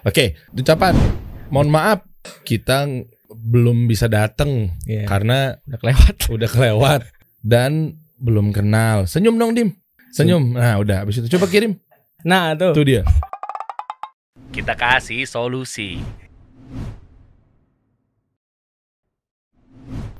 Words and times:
Oke, 0.00 0.38
ucapan. 0.56 0.96
Mohon 1.52 1.68
maaf 1.70 1.98
kita 2.46 2.88
belum 3.30 3.84
bisa 3.84 4.08
datang 4.08 4.74
Iya. 4.88 5.04
karena 5.04 5.56
Udah 5.68 5.78
kelewat. 5.80 6.14
udah 6.36 6.48
kelewat 6.48 7.00
dan 7.44 8.00
belum 8.20 8.52
kenal. 8.52 9.04
Senyum 9.04 9.36
dong, 9.36 9.52
Dim. 9.52 9.76
Senyum. 10.12 10.56
Nah, 10.56 10.80
udah 10.80 11.04
habis 11.04 11.20
itu 11.20 11.28
coba 11.36 11.46
kirim. 11.46 11.76
Nah 12.24 12.52
tuh. 12.52 12.72
Tuh 12.76 12.84
dia. 12.84 13.02
Kita 14.50 14.74
kasih 14.74 15.24
solusi. 15.24 16.02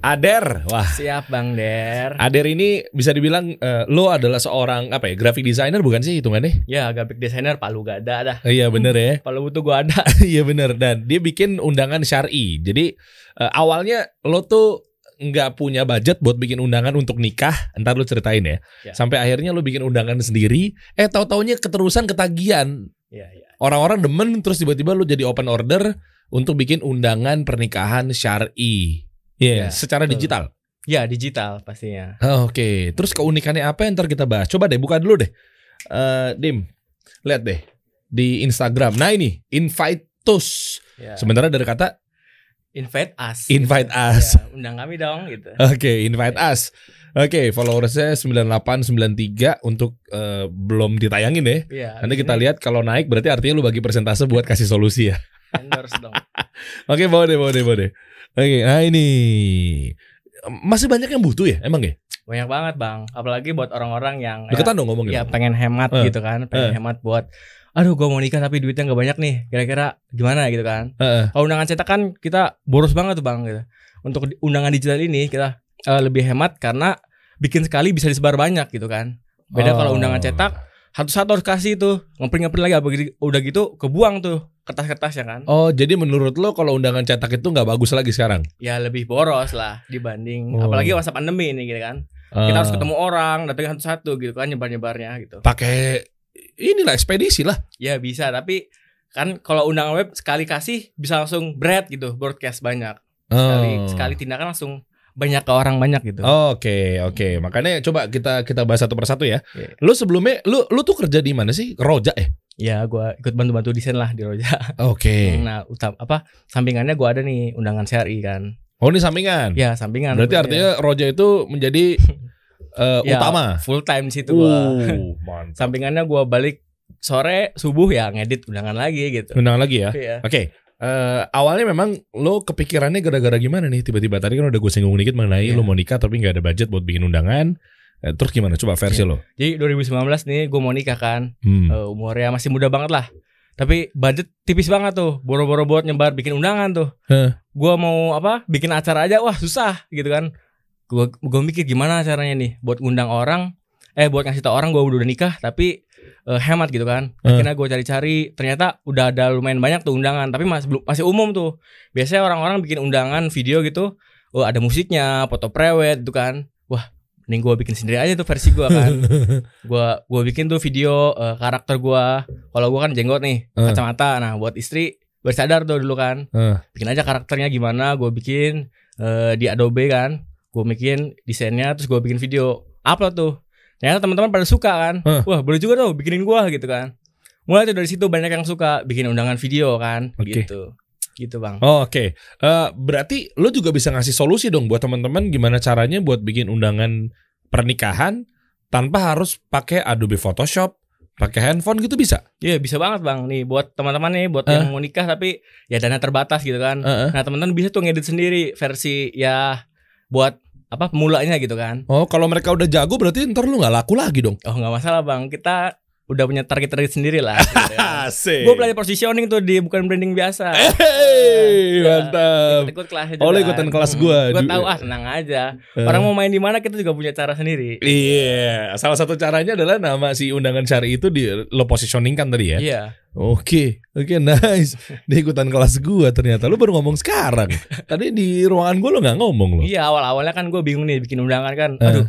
Ader. 0.01 0.65
Wah, 0.73 0.89
Siap 0.89 1.29
Bang 1.29 1.53
Der. 1.53 2.17
Ader 2.17 2.47
ini 2.49 2.81
bisa 2.97 3.13
dibilang 3.13 3.53
eh, 3.61 3.85
lo 3.93 4.09
adalah 4.09 4.41
seorang 4.41 4.97
apa 4.97 5.13
ya? 5.13 5.15
Graphic 5.17 5.45
designer 5.45 5.85
bukan 5.85 6.01
sih 6.01 6.25
hitungannya? 6.25 6.65
Ya 6.65 6.89
graphic 6.97 7.21
designer 7.21 7.61
Palu 7.61 7.85
gak 7.85 8.09
ada 8.09 8.17
dah. 8.25 8.37
Iya 8.49 8.73
bener 8.73 8.97
ya. 8.97 9.13
Palu 9.21 9.45
butuh 9.45 9.61
gua 9.61 9.85
ada. 9.85 10.01
Iya 10.25 10.45
bener 10.45 10.77
dan 10.81 11.05
dia 11.05 11.21
bikin 11.21 11.61
undangan 11.61 12.01
syari. 12.01 12.65
Jadi 12.65 12.97
eh, 13.37 13.53
awalnya 13.53 14.09
lo 14.25 14.41
tuh 14.49 14.89
nggak 15.21 15.61
punya 15.61 15.85
budget 15.85 16.17
buat 16.25 16.41
bikin 16.41 16.65
undangan 16.65 16.97
untuk 16.97 17.21
nikah. 17.21 17.53
Ntar 17.77 18.01
lo 18.01 18.09
ceritain 18.09 18.41
ya. 18.41 18.57
Ya. 18.89 18.97
Sampai 18.97 19.21
akhirnya 19.21 19.53
lo 19.53 19.61
bikin 19.61 19.85
undangan 19.85 20.17
sendiri. 20.25 20.73
Eh 20.97 21.13
tahu 21.13 21.29
taunya 21.29 21.61
keterusan 21.61 22.09
ketagihan. 22.09 22.89
Iya 23.13 23.29
iya. 23.37 23.49
Orang-orang 23.61 24.01
demen 24.01 24.41
terus 24.41 24.57
tiba-tiba 24.65 24.97
lo 24.97 25.05
jadi 25.05 25.29
open 25.29 25.45
order 25.45 25.93
untuk 26.33 26.57
bikin 26.57 26.81
undangan 26.81 27.45
pernikahan 27.45 28.09
syari. 28.17 29.10
Iya, 29.41 29.55
Ya, 29.57 29.69
secara 29.73 30.05
betul. 30.05 30.15
digital. 30.21 30.43
Ya 30.85 31.05
digital 31.05 31.61
pastinya. 31.61 32.17
Oh, 32.21 32.47
Oke, 32.47 32.93
terus 32.93 33.13
keunikannya 33.13 33.65
apa 33.65 33.85
yang 33.85 33.97
ntar 33.97 34.07
kita 34.07 34.25
bahas? 34.25 34.49
Coba 34.49 34.69
deh 34.69 34.77
buka 34.77 34.97
dulu 34.97 35.21
deh. 35.21 35.31
Eh, 35.89 36.31
Dim, 36.37 36.69
lihat 37.25 37.41
deh 37.43 37.61
di 38.05 38.45
Instagram. 38.45 38.97
Nah 38.97 39.13
ini 39.13 39.41
invite 39.49 40.09
tus. 40.21 40.81
Ya. 40.97 41.17
Sementara 41.17 41.49
dari 41.49 41.65
kata 41.65 41.97
Invite 42.71 43.19
us. 43.19 43.51
Invite 43.51 43.91
us. 43.91 44.39
Ya, 44.39 44.47
undang 44.55 44.79
kami 44.79 44.95
dong 44.95 45.27
gitu. 45.27 45.51
Oke, 45.59 46.07
invite 46.07 46.39
us. 46.39 46.71
Oke, 47.19 47.51
followersnya 47.51 48.15
9893 48.15 49.59
untuk 49.67 49.99
eh, 50.15 50.47
belum 50.47 50.95
ditayangin 51.03 51.43
ya. 51.43 51.59
Iya. 51.67 51.91
Nanti 51.99 52.15
kita 52.15 52.39
lihat 52.39 52.63
kalau 52.63 52.87
naik 52.87 53.11
berarti 53.11 53.27
artinya 53.27 53.59
lu 53.59 53.67
bagi 53.67 53.83
persentase 53.83 54.23
buat 54.31 54.47
kasih 54.47 54.71
solusi 54.71 55.11
ya. 55.11 55.19
endorse 55.51 55.99
dong. 55.99 56.15
Oke, 56.95 57.11
bawa 57.11 57.27
deh, 57.27 57.35
bawa 57.35 57.51
deh, 57.51 57.63
bawa 57.67 57.77
deh. 57.83 57.91
Oke, 58.33 58.63
nah 58.63 58.81
ini 58.81 59.07
masih 60.63 60.87
banyak 60.87 61.09
yang 61.09 61.21
butuh 61.21 61.47
ya, 61.47 61.59
emang 61.61 61.83
ya? 61.83 61.93
Banyak 62.25 62.47
banget 62.47 62.75
bang. 62.77 62.99
Apalagi 63.11 63.51
buat 63.51 63.69
orang-orang 63.69 64.23
yang 64.23 64.39
ya, 64.47 64.55
Deketan 64.55 64.79
dong 64.79 64.87
ngomongnya. 64.87 65.13
ya 65.13 65.23
pengen 65.25 65.51
hemat 65.53 65.91
Eh, 65.93 66.07
gitu 66.07 66.23
kan. 66.23 66.47
Pengen 66.47 66.71
eh. 66.71 66.75
hemat 66.79 67.03
buat. 67.03 67.27
Aduh 67.71 67.95
gue 67.95 68.07
mau 68.07 68.19
nikah 68.19 68.39
tapi 68.39 68.59
duitnya 68.59 68.87
nggak 68.87 68.99
banyak 68.99 69.17
nih. 69.19 69.35
Kira-kira 69.49 69.99
gimana 70.09 70.47
gitu 70.47 70.63
kan. 70.63 70.95
Heeh. 70.97 71.31
Kalau 71.31 71.45
undangan 71.45 71.67
cetak 71.67 71.85
kan 71.85 72.01
kita 72.15 72.59
boros 72.63 72.95
banget 72.95 73.19
tuh 73.19 73.27
bang 73.27 73.43
gitu. 73.43 73.63
Untuk 74.01 74.31
undangan 74.41 74.71
digital 74.71 74.99
ini 74.99 75.27
kita 75.27 75.59
eh, 75.81 76.01
lebih 76.01 76.23
hemat 76.25 76.57
karena 76.57 76.95
bikin 77.37 77.67
sekali 77.67 77.91
bisa 77.91 78.07
disebar 78.07 78.35
banyak 78.35 78.71
gitu 78.71 78.87
kan. 78.87 79.19
Beda 79.49 79.75
kalau 79.75 79.93
Oh. 79.93 79.99
undangan 79.99 80.19
cetak 80.19 80.55
satu-satu 80.91 81.31
harus 81.33 81.45
kasih 81.45 81.75
tuh 81.75 82.07
ngepring-ngepring 82.17 82.65
lagi 82.65 82.75
apa 82.77 82.87
gitu- 82.91 83.15
udah 83.19 83.41
gitu 83.41 83.63
kebuang 83.77 84.19
tuh 84.21 84.39
kertas-kertasnya 84.71 85.25
kan. 85.25 85.41
Oh, 85.45 85.69
jadi 85.69 85.95
menurut 85.95 86.35
lo 86.35 86.55
kalau 86.55 86.73
undangan 86.73 87.03
cetak 87.03 87.37
itu 87.37 87.47
nggak 87.47 87.67
bagus 87.67 87.91
lagi 87.91 88.09
sekarang? 88.09 88.47
Ya 88.57 88.79
lebih 88.79 89.05
boros 89.05 89.51
lah 89.51 89.83
dibanding 89.87 90.55
Oh. 90.55 90.67
apalagi 90.67 90.95
masa 90.95 91.11
pandemi 91.11 91.51
ini 91.51 91.67
gitu 91.67 91.79
kan. 91.79 92.07
Kita 92.31 92.55
harus 92.57 92.71
Ah, 92.71 92.75
ketemu 92.79 92.95
orang, 92.95 93.39
datang 93.45 93.75
satu-satu 93.75 94.11
gitu 94.17 94.33
kan 94.33 94.47
nyebar-nyebarnya 94.47 95.19
gitu. 95.19 95.43
pakai 95.43 96.07
inilah 96.55 96.95
ekspedisi 96.95 97.43
lah. 97.43 97.59
Ya 97.77 97.99
bisa 97.99 98.31
tapi 98.31 98.71
kan 99.11 99.39
kalau 99.39 99.67
undangan 99.67 99.99
web 99.99 100.09
sekali 100.15 100.47
kasih 100.47 100.95
bisa 100.95 101.19
langsung 101.19 101.59
bread 101.59 101.91
gitu 101.91 102.15
broadcast 102.15 102.63
banyak 102.63 102.95
sekali 103.27 103.71
Oh. 103.77 103.89
sekali 103.91 104.15
tindakan 104.15 104.55
langsung 104.55 104.87
banyak 105.11 105.43
ke 105.43 105.51
orang 105.51 105.77
banyak 105.77 106.07
gitu. 106.07 106.23
Oke, 106.23 107.03
oke. 107.03 107.43
Makanya 107.43 107.83
coba 107.83 108.07
kita 108.07 108.47
kita 108.47 108.63
bahas 108.63 108.79
satu 108.81 108.95
persatu 108.95 109.27
ya. 109.27 109.43
Iya. 109.53 109.75
Lu 109.83 109.91
sebelumnya 109.91 110.39
lu 110.47 110.63
lu 110.67 110.81
tuh 110.81 110.95
kerja 110.97 111.19
di 111.19 111.35
mana 111.35 111.51
sih? 111.51 111.75
Roja 111.75 112.15
ya? 112.15 112.31
Ya 112.61 112.85
gue 112.85 113.07
ikut 113.17 113.33
bantu-bantu 113.33 113.73
desain 113.73 113.97
lah 113.97 114.13
di 114.13 114.21
Roja. 114.21 114.53
Oke. 114.79 115.33
Nah 115.47 115.65
utam 115.65 115.97
apa 115.97 116.23
sampingannya 116.47 116.93
gue 116.93 117.09
ada 117.09 117.21
nih 117.21 117.57
undangan 117.57 117.85
CRI 117.85 118.21
kan. 118.21 118.55
Oh, 118.79 118.89
ini 118.89 118.97
sampingan. 118.97 119.57
Ya 119.57 119.73
sampingan. 119.75 120.17
Berarti 120.17 120.33
Ya. 120.33 120.41
artinya 120.41 120.69
Roja 120.79 121.07
itu 121.07 121.45
menjadi 121.47 121.97
eh, 122.81 123.01
Ya, 123.03 123.17
utama. 123.17 123.57
full 123.59 123.81
time 123.81 124.09
di 124.09 124.15
situ 124.15 124.33
gue. 124.35 124.45
Uh, 124.47 125.17
mantap. 125.27 125.57
Sampingannya 125.57 126.05
gue 126.05 126.23
balik 126.25 126.65
sore 126.97 127.53
subuh 127.55 127.89
ya 127.89 128.09
ngedit 128.09 128.45
undangan 128.47 128.77
lagi 128.77 129.09
gitu. 129.11 129.33
Undangan 129.35 129.61
lagi 129.61 129.77
ya. 129.81 129.91
Iya. 129.93 130.17
Oke. 130.21 130.53
eh, 130.81 131.23
awalnya 131.31 131.69
memang 131.69 131.93
lo 132.17 132.41
kepikirannya 132.41 133.01
gara-gara 133.01 133.37
gimana 133.37 133.69
nih? 133.69 133.85
Tiba-tiba 133.85 134.17
tadi 134.17 134.37
kan 134.37 134.49
udah 134.49 134.57
gue 134.57 134.73
singgung 134.73 134.97
dikit 134.97 135.13
mengenai 135.13 135.45
Iya. 135.45 135.57
lo 135.57 135.63
mau 135.63 135.77
nikah 135.77 135.97
tapi 135.97 136.17
nggak 136.17 136.37
ada 136.37 136.43
budget 136.43 136.69
buat 136.69 136.81
bikin 136.81 137.05
undangan. 137.05 137.61
Eh, 138.01 138.17
terus 138.17 138.33
gimana? 138.33 138.57
Coba 138.57 138.77
versi 138.81 139.05
lo. 139.05 139.21
Jadi 139.37 139.61
2019 139.61 140.25
nih 140.25 140.49
gue 140.49 140.61
mau 140.61 140.73
nikah 140.73 140.97
kan. 140.97 141.37
Hmm. 141.45 141.69
Eh, 141.69 141.87
umurnya 141.93 142.33
masih 142.33 142.49
muda 142.49 142.73
banget 142.73 142.91
lah. 142.93 143.07
Tapi 143.61 143.93
budget 143.93 144.33
tipis 144.49 144.73
banget 144.73 144.97
tuh. 144.97 145.21
Boro-boro 145.21 145.69
buat 145.69 145.85
nyebar 145.85 146.17
bikin 146.17 146.33
undangan 146.33 146.73
tuh. 146.73 146.89
Heh. 147.13 147.37
Gua 147.53 147.77
mau 147.77 148.17
apa? 148.17 148.41
Bikin 148.49 148.73
acara 148.73 149.05
aja 149.05 149.21
wah 149.21 149.37
susah 149.37 149.85
gitu 149.93 150.09
kan. 150.09 150.33
Gua 150.89 151.13
gua 151.21 151.41
mikir 151.45 151.69
gimana 151.69 152.01
caranya 152.01 152.41
nih 152.41 152.57
buat 152.65 152.81
ngundang 152.81 153.13
orang 153.13 153.53
eh 153.99 154.09
buat 154.09 154.25
ngasih 154.25 154.41
tau 154.41 154.57
orang 154.57 154.73
gua 154.73 154.87
udah 154.87 155.05
nikah 155.05 155.37
tapi 155.45 155.85
eh, 156.25 156.41
hemat 156.41 156.73
gitu 156.73 156.89
kan. 156.89 157.13
Akhirnya 157.21 157.53
gue 157.53 157.67
cari-cari 157.69 158.17
ternyata 158.33 158.81
udah 158.89 159.13
ada 159.13 159.29
lumayan 159.29 159.61
banyak 159.61 159.85
tuh 159.85 159.93
undangan 159.93 160.33
tapi 160.33 160.49
masih 160.49 160.67
belum 160.71 160.83
masih 160.89 161.05
umum 161.05 161.29
tuh. 161.37 161.61
Biasanya 161.93 162.25
orang-orang 162.25 162.65
bikin 162.65 162.81
undangan 162.81 163.29
video 163.29 163.61
gitu, 163.61 164.01
oh 164.33 164.45
ada 164.45 164.57
musiknya, 164.63 165.29
foto 165.29 165.53
prewed 165.53 166.07
itu 166.07 166.13
kan. 166.15 166.49
Mending 167.31 167.47
gua 167.47 167.55
bikin 167.55 167.79
sendiri 167.79 167.95
aja 167.95 168.19
tuh 168.19 168.27
versi 168.27 168.51
gua 168.51 168.67
kan. 168.67 168.91
gua 169.71 170.03
gua 170.05 170.21
bikin 170.27 170.51
tuh 170.51 170.59
video 170.59 171.15
eh, 171.15 171.39
karakter 171.39 171.79
gua 171.79 172.27
kalau 172.51 172.75
gua 172.75 172.85
kan 172.85 172.93
jenggot 172.93 173.23
nih 173.23 173.47
Eh. 173.55 173.71
kacamata 173.71 174.19
nah 174.19 174.35
buat 174.35 174.59
istri 174.59 174.99
bersadar 175.23 175.63
tuh 175.63 175.79
dulu 175.79 175.95
kan 175.95 176.27
Eh. 176.27 176.59
bikin 176.75 176.91
aja 176.91 177.07
karakternya 177.07 177.47
gimana 177.47 177.95
gua 177.95 178.11
bikin 178.11 178.67
eh, 178.99 179.39
di 179.39 179.47
Adobe 179.47 179.87
kan 179.87 180.27
gua 180.51 180.67
bikin 180.67 181.15
desainnya 181.23 181.71
terus 181.73 181.87
gua 181.87 182.03
bikin 182.03 182.19
video 182.19 182.67
upload 182.83 183.15
tuh 183.15 183.33
ternyata 183.79 184.03
teman-teman 184.03 184.35
pada 184.35 184.43
suka 184.43 184.73
kan 184.91 184.95
Eh. 184.99 185.23
wah 185.23 185.39
boleh 185.39 185.63
juga 185.63 185.79
tuh 185.79 185.95
bikinin 185.95 186.27
gua 186.27 186.51
gitu 186.51 186.67
kan 186.67 186.99
mulai 187.47 187.63
tuh 187.63 187.79
dari 187.79 187.87
situ 187.87 188.11
banyak 188.11 188.27
yang 188.29 188.43
suka 188.43 188.83
bikin 188.83 189.07
undangan 189.07 189.39
video 189.39 189.79
kan 189.79 190.11
Oke. 190.19 190.35
gitu 190.35 190.75
gitu 191.21 191.37
bang 191.37 191.61
Oh, 191.61 191.85
Oke, 191.85 192.17
Eh, 192.17 192.69
berarti 192.73 193.29
lo 193.35 193.49
juga 193.49 193.69
bisa 193.69 193.89
ngasih 193.89 194.11
solusi 194.11 194.49
dong 194.49 194.65
buat 194.65 194.81
teman-teman 194.81 195.29
gimana 195.29 195.57
caranya 195.57 196.01
buat 196.01 196.21
bikin 196.21 196.49
undangan 196.49 197.13
pernikahan 197.49 198.25
tanpa 198.69 199.13
harus 199.13 199.37
pakai 199.45 199.83
Adobe 199.83 200.15
Photoshop, 200.15 200.79
pakai 201.15 201.41
handphone 201.45 201.79
gitu 201.79 201.95
bisa? 201.95 202.23
Iya 202.39 202.57
bisa 202.57 202.79
banget 202.79 203.03
bang 203.03 203.27
nih 203.27 203.43
buat 203.43 203.75
teman-teman 203.75 204.09
nih 204.11 204.27
buat 204.27 204.47
Eh. 204.47 204.55
yang 204.55 204.71
mau 204.71 204.79
nikah 204.79 205.05
tapi 205.05 205.43
ya 205.67 205.77
dana 205.77 205.99
terbatas 205.99 206.41
gitu 206.41 206.57
kan 206.57 206.81
Heeh. 206.81 207.11
Nah 207.11 207.21
teman-teman 207.21 207.53
bisa 207.53 207.69
tuh 207.69 207.83
ngedit 207.83 208.07
sendiri 208.07 208.55
versi 208.55 209.11
ya 209.13 209.67
buat 210.09 210.39
apa 210.71 210.87
pemulanya 210.87 211.35
gitu 211.37 211.59
kan. 211.59 211.83
Oh, 211.91 212.07
kalau 212.07 212.25
mereka 212.25 212.55
udah 212.55 212.65
jago 212.65 212.95
berarti 212.95 213.27
ntar 213.27 213.43
lu 213.43 213.59
nggak 213.59 213.75
laku 213.75 213.99
lagi 213.99 214.23
dong? 214.23 214.39
Oh 214.47 214.55
nggak 214.55 214.71
masalah 214.71 215.03
bang, 215.03 215.27
kita 215.27 215.75
udah 216.11 216.25
punya 216.27 216.43
target 216.43 216.67
target 216.69 216.91
sendiri 216.93 217.23
lah. 217.23 217.39
Gitu 217.39 217.55
kan. 217.71 218.03
Asik. 218.11 218.43
Gue 218.43 218.55
belajar 218.55 218.75
positioning 218.75 219.27
tuh 219.27 219.39
di 219.39 219.63
bukan 219.63 219.87
branding 219.87 220.11
biasa. 220.11 220.51
Hey, 220.51 221.81
Ya, 221.81 222.03
mantap. 222.03 222.63
Ikut 222.67 222.87
Oh, 222.91 223.31
juga. 223.31 223.31
lo 223.31 223.39
ikutan 223.39 223.69
kelas 223.69 223.93
gua. 223.95 224.19
Gue 224.31 224.43
Du- 224.43 224.51
tahu 224.51 224.63
ah 224.65 224.77
tenang 224.77 225.05
aja. 225.07 225.55
Eh. 225.73 225.83
Orang 225.83 226.03
mau 226.03 226.13
main 226.13 226.27
di 226.27 226.37
mana 226.37 226.59
kita 226.59 226.75
juga 226.75 226.91
punya 226.91 227.11
cara 227.11 227.33
sendiri. 227.33 227.79
Iya, 227.81 228.75
salah 228.75 228.95
satu 228.95 229.15
caranya 229.15 229.55
adalah 229.55 229.79
nama 229.79 230.11
si 230.13 230.29
undangan 230.29 230.67
syari 230.67 230.95
itu 230.95 231.09
di 231.09 231.25
lo 231.47 231.65
positioningkan 231.65 232.27
tadi 232.29 232.47
ya. 232.49 232.59
Iya. 232.59 232.83
Oke, 233.13 233.83
oke 233.93 234.19
nice. 234.19 234.75
Dia 235.09 235.19
ikutan 235.19 235.47
kelas 235.47 235.79
gua 235.79 236.11
ternyata. 236.11 236.47
Lu 236.47 236.55
baru 236.55 236.75
ngomong 236.75 236.95
sekarang. 236.97 237.51
Tadi 237.91 238.11
di 238.11 238.43
ruangan 238.45 238.77
gua 238.79 238.91
lo 238.91 238.99
nggak 239.01 239.17
ngomong 239.17 239.51
lo. 239.59 239.63
Iya 239.63 239.87
awal 239.87 240.03
awalnya 240.05 240.31
kan 240.31 240.47
gue 240.47 240.61
bingung 240.61 240.85
nih 240.85 240.99
bikin 241.01 241.19
undangan 241.19 241.55
kan. 241.55 241.71
Eh. 241.77 241.87
Aduh. 241.87 242.07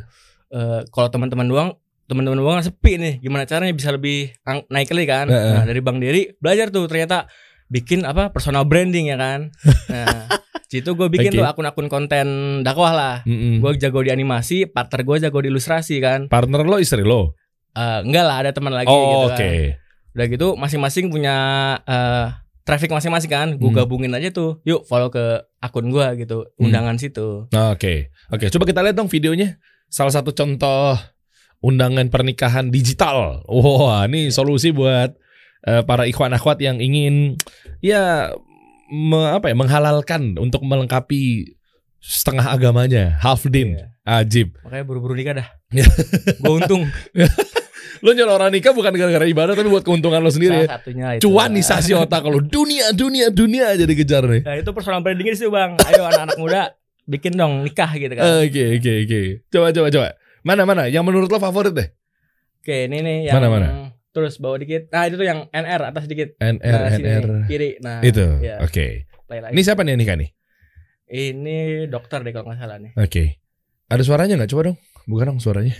eh, 0.51 0.79
kalau 0.87 1.07
teman-teman 1.07 1.47
doang 1.47 1.69
teman-teman 2.05 2.37
doang 2.37 2.59
sepi 2.59 2.95
nih 2.95 3.13
gimana 3.19 3.43
caranya 3.43 3.71
bisa 3.71 3.89
lebih 3.89 4.33
naik 4.67 4.89
lagi 4.89 5.07
kan 5.07 5.25
nah 5.25 5.63
dari 5.63 5.79
bang 5.79 5.97
Dery 5.97 6.35
belajar 6.35 6.67
tuh 6.67 6.85
ternyata 6.85 7.27
bikin 7.67 8.03
apa 8.03 8.29
personal 8.29 8.63
branding 8.63 9.07
ya 9.07 9.15
kan 9.15 9.47
nah 9.91 10.27
situ 10.65 10.87
gue 10.89 11.07
bikin 11.07 11.31
Oke. 11.31 11.37
tuh 11.37 11.45
akun-akun 11.45 11.87
konten 11.87 12.27
dakwah 12.61 12.91
lah 12.91 13.15
Mm-mm. 13.23 13.59
gue 13.59 13.71
jago 13.77 13.99
di 13.99 14.09
animasi 14.09 14.65
partner 14.65 15.01
gue 15.01 15.17
jago 15.21 15.39
di 15.39 15.47
ilustrasi 15.47 15.99
kan 15.99 16.27
Partner 16.27 16.63
lo 16.63 16.77
istri 16.77 17.03
lo. 17.03 17.35
Eh, 17.71 17.99
enggak 18.03 18.23
lah 18.23 18.37
ada 18.39 18.51
teman 18.51 18.71
lagi 18.71 18.87
Oh, 18.87 19.27
gitu 19.27 19.27
oke. 19.29 19.35
kan 19.35 19.51
udah 20.11 20.25
gitu 20.27 20.47
masing-masing 20.53 21.07
punya 21.07 21.35
eh 21.81 22.27
traffic 22.61 22.87
masing-masing 22.89 23.27
kan 23.27 23.47
gue 23.53 23.63
Hmm. 23.65 23.77
gabungin 23.77 24.11
aja 24.11 24.27
tuh 24.29 24.59
yuk 24.61 24.83
follow 24.83 25.07
ke 25.07 25.23
akun 25.59 25.87
gue 25.87 26.03
gitu 26.19 26.51
Hmm. 26.51 26.67
undangan 26.67 26.95
situ 26.95 27.47
Nah, 27.49 27.71
Oke, 27.71 28.11
oke. 28.27 28.47
Coba 28.47 28.63
kita 28.63 28.79
lihat 28.81 28.93
dong 28.93 29.07
videonya. 29.07 29.55
Salah 29.87 30.11
satu 30.13 30.31
contoh 30.31 30.95
undangan 31.61 32.09
pernikahan 32.09 32.67
digital. 32.67 33.45
Wah, 33.45 34.05
ini 34.05 34.29
solusi 34.29 34.69
buat 34.69 35.13
eh, 35.61 35.81
para 35.81 36.03
ikhwan 36.03 36.33
akhwat 36.33 36.57
yang 36.57 36.77
ingin 36.77 37.37
ya 37.79 38.33
me- 38.87 39.31
apa 39.31 39.47
ya 39.47 39.55
menghalalkan 39.55 40.35
untuk 40.35 40.61
melengkapi 40.61 41.53
setengah 41.97 42.49
agamanya, 42.49 43.13
half 43.17 43.45
din, 43.45 43.77
Iya. 43.77 43.85
ajib. 44.25 44.57
Makanya 44.61 44.83
buru-buru 44.83 45.13
nikah 45.13 45.37
dah. 45.37 45.47
Iya. 45.69 45.85
Gue 46.41 46.53
untung. 46.57 46.89
Lo 48.01 48.17
nyuruh 48.17 48.33
orang 48.33 48.49
nikah 48.49 48.73
bukan 48.73 48.89
gara-gara 48.89 49.21
ibadah 49.21 49.53
tapi 49.53 49.69
buat 49.69 49.85
keuntungan 49.85 50.17
lo 50.17 50.33
sendiri. 50.33 50.65
ya. 50.65 50.65
Salah 50.65 50.81
satunya 50.81 51.07
itu. 51.13 51.21
Cuanisasi 51.21 51.91
otak 51.93 52.25
lo 52.25 52.41
dunia 52.41 52.89
dunia 52.91 53.29
dunia 53.29 53.69
aja 53.69 53.85
dikejar 53.85 54.25
nih. 54.25 54.41
Nah, 54.41 54.57
itu 54.57 54.73
personal 54.73 55.05
branding 55.05 55.29
sih 55.31 55.45
bang. 55.45 55.77
Ayo 55.85 56.09
anak-anak 56.09 56.33
muda 56.35 56.73
bikin 57.05 57.37
dong 57.37 57.61
nikah 57.61 57.93
gitu 57.93 58.09
kan. 58.17 58.41
Oke 58.41 58.81
oke 58.81 58.91
oke. 59.05 59.19
Coba 59.47 59.67
coba 59.69 59.87
coba. 59.93 60.07
Mana 60.41 60.65
mana 60.65 60.85
yang 60.85 61.05
menurut 61.05 61.29
lo 61.29 61.37
favorit 61.37 61.71
deh? 61.71 61.87
Oke 62.61 62.85
ini 62.85 63.01
nih 63.01 63.17
yang 63.29 63.41
Mana, 63.41 63.47
mana? 63.49 63.67
terus 64.11 64.37
bawa 64.37 64.57
dikit. 64.57 64.89
Nah 64.89 65.05
itu 65.05 65.15
tuh 65.15 65.25
yang 65.25 65.49
NR 65.49 65.81
atas 65.87 66.05
dikit. 66.05 66.37
NR 66.37 66.61
Nah, 66.61 66.89
sini 66.91 67.05
NR 67.07 67.25
nih, 67.25 67.43
kiri. 67.47 67.69
Nah 67.79 67.99
itu. 68.01 68.27
ya, 68.39 68.59
Oke. 68.59 69.05
lagi. 69.27 69.53
Ini 69.53 69.61
siapa 69.61 69.81
nih 69.81 69.95
nikah 69.95 70.17
nih? 70.17 70.29
Ini 71.07 71.57
dokter 71.87 72.21
deh 72.21 72.31
kalau 72.31 72.49
nggak 72.49 72.59
salah 72.59 72.77
nih. 72.77 72.91
Oke. 72.95 73.39
Ada 73.87 74.01
suaranya 74.01 74.35
nggak? 74.35 74.49
Coba 74.49 74.61
dong. 74.71 74.77
Bukan 75.05 75.25
dong 75.27 75.39
suaranya. 75.39 75.75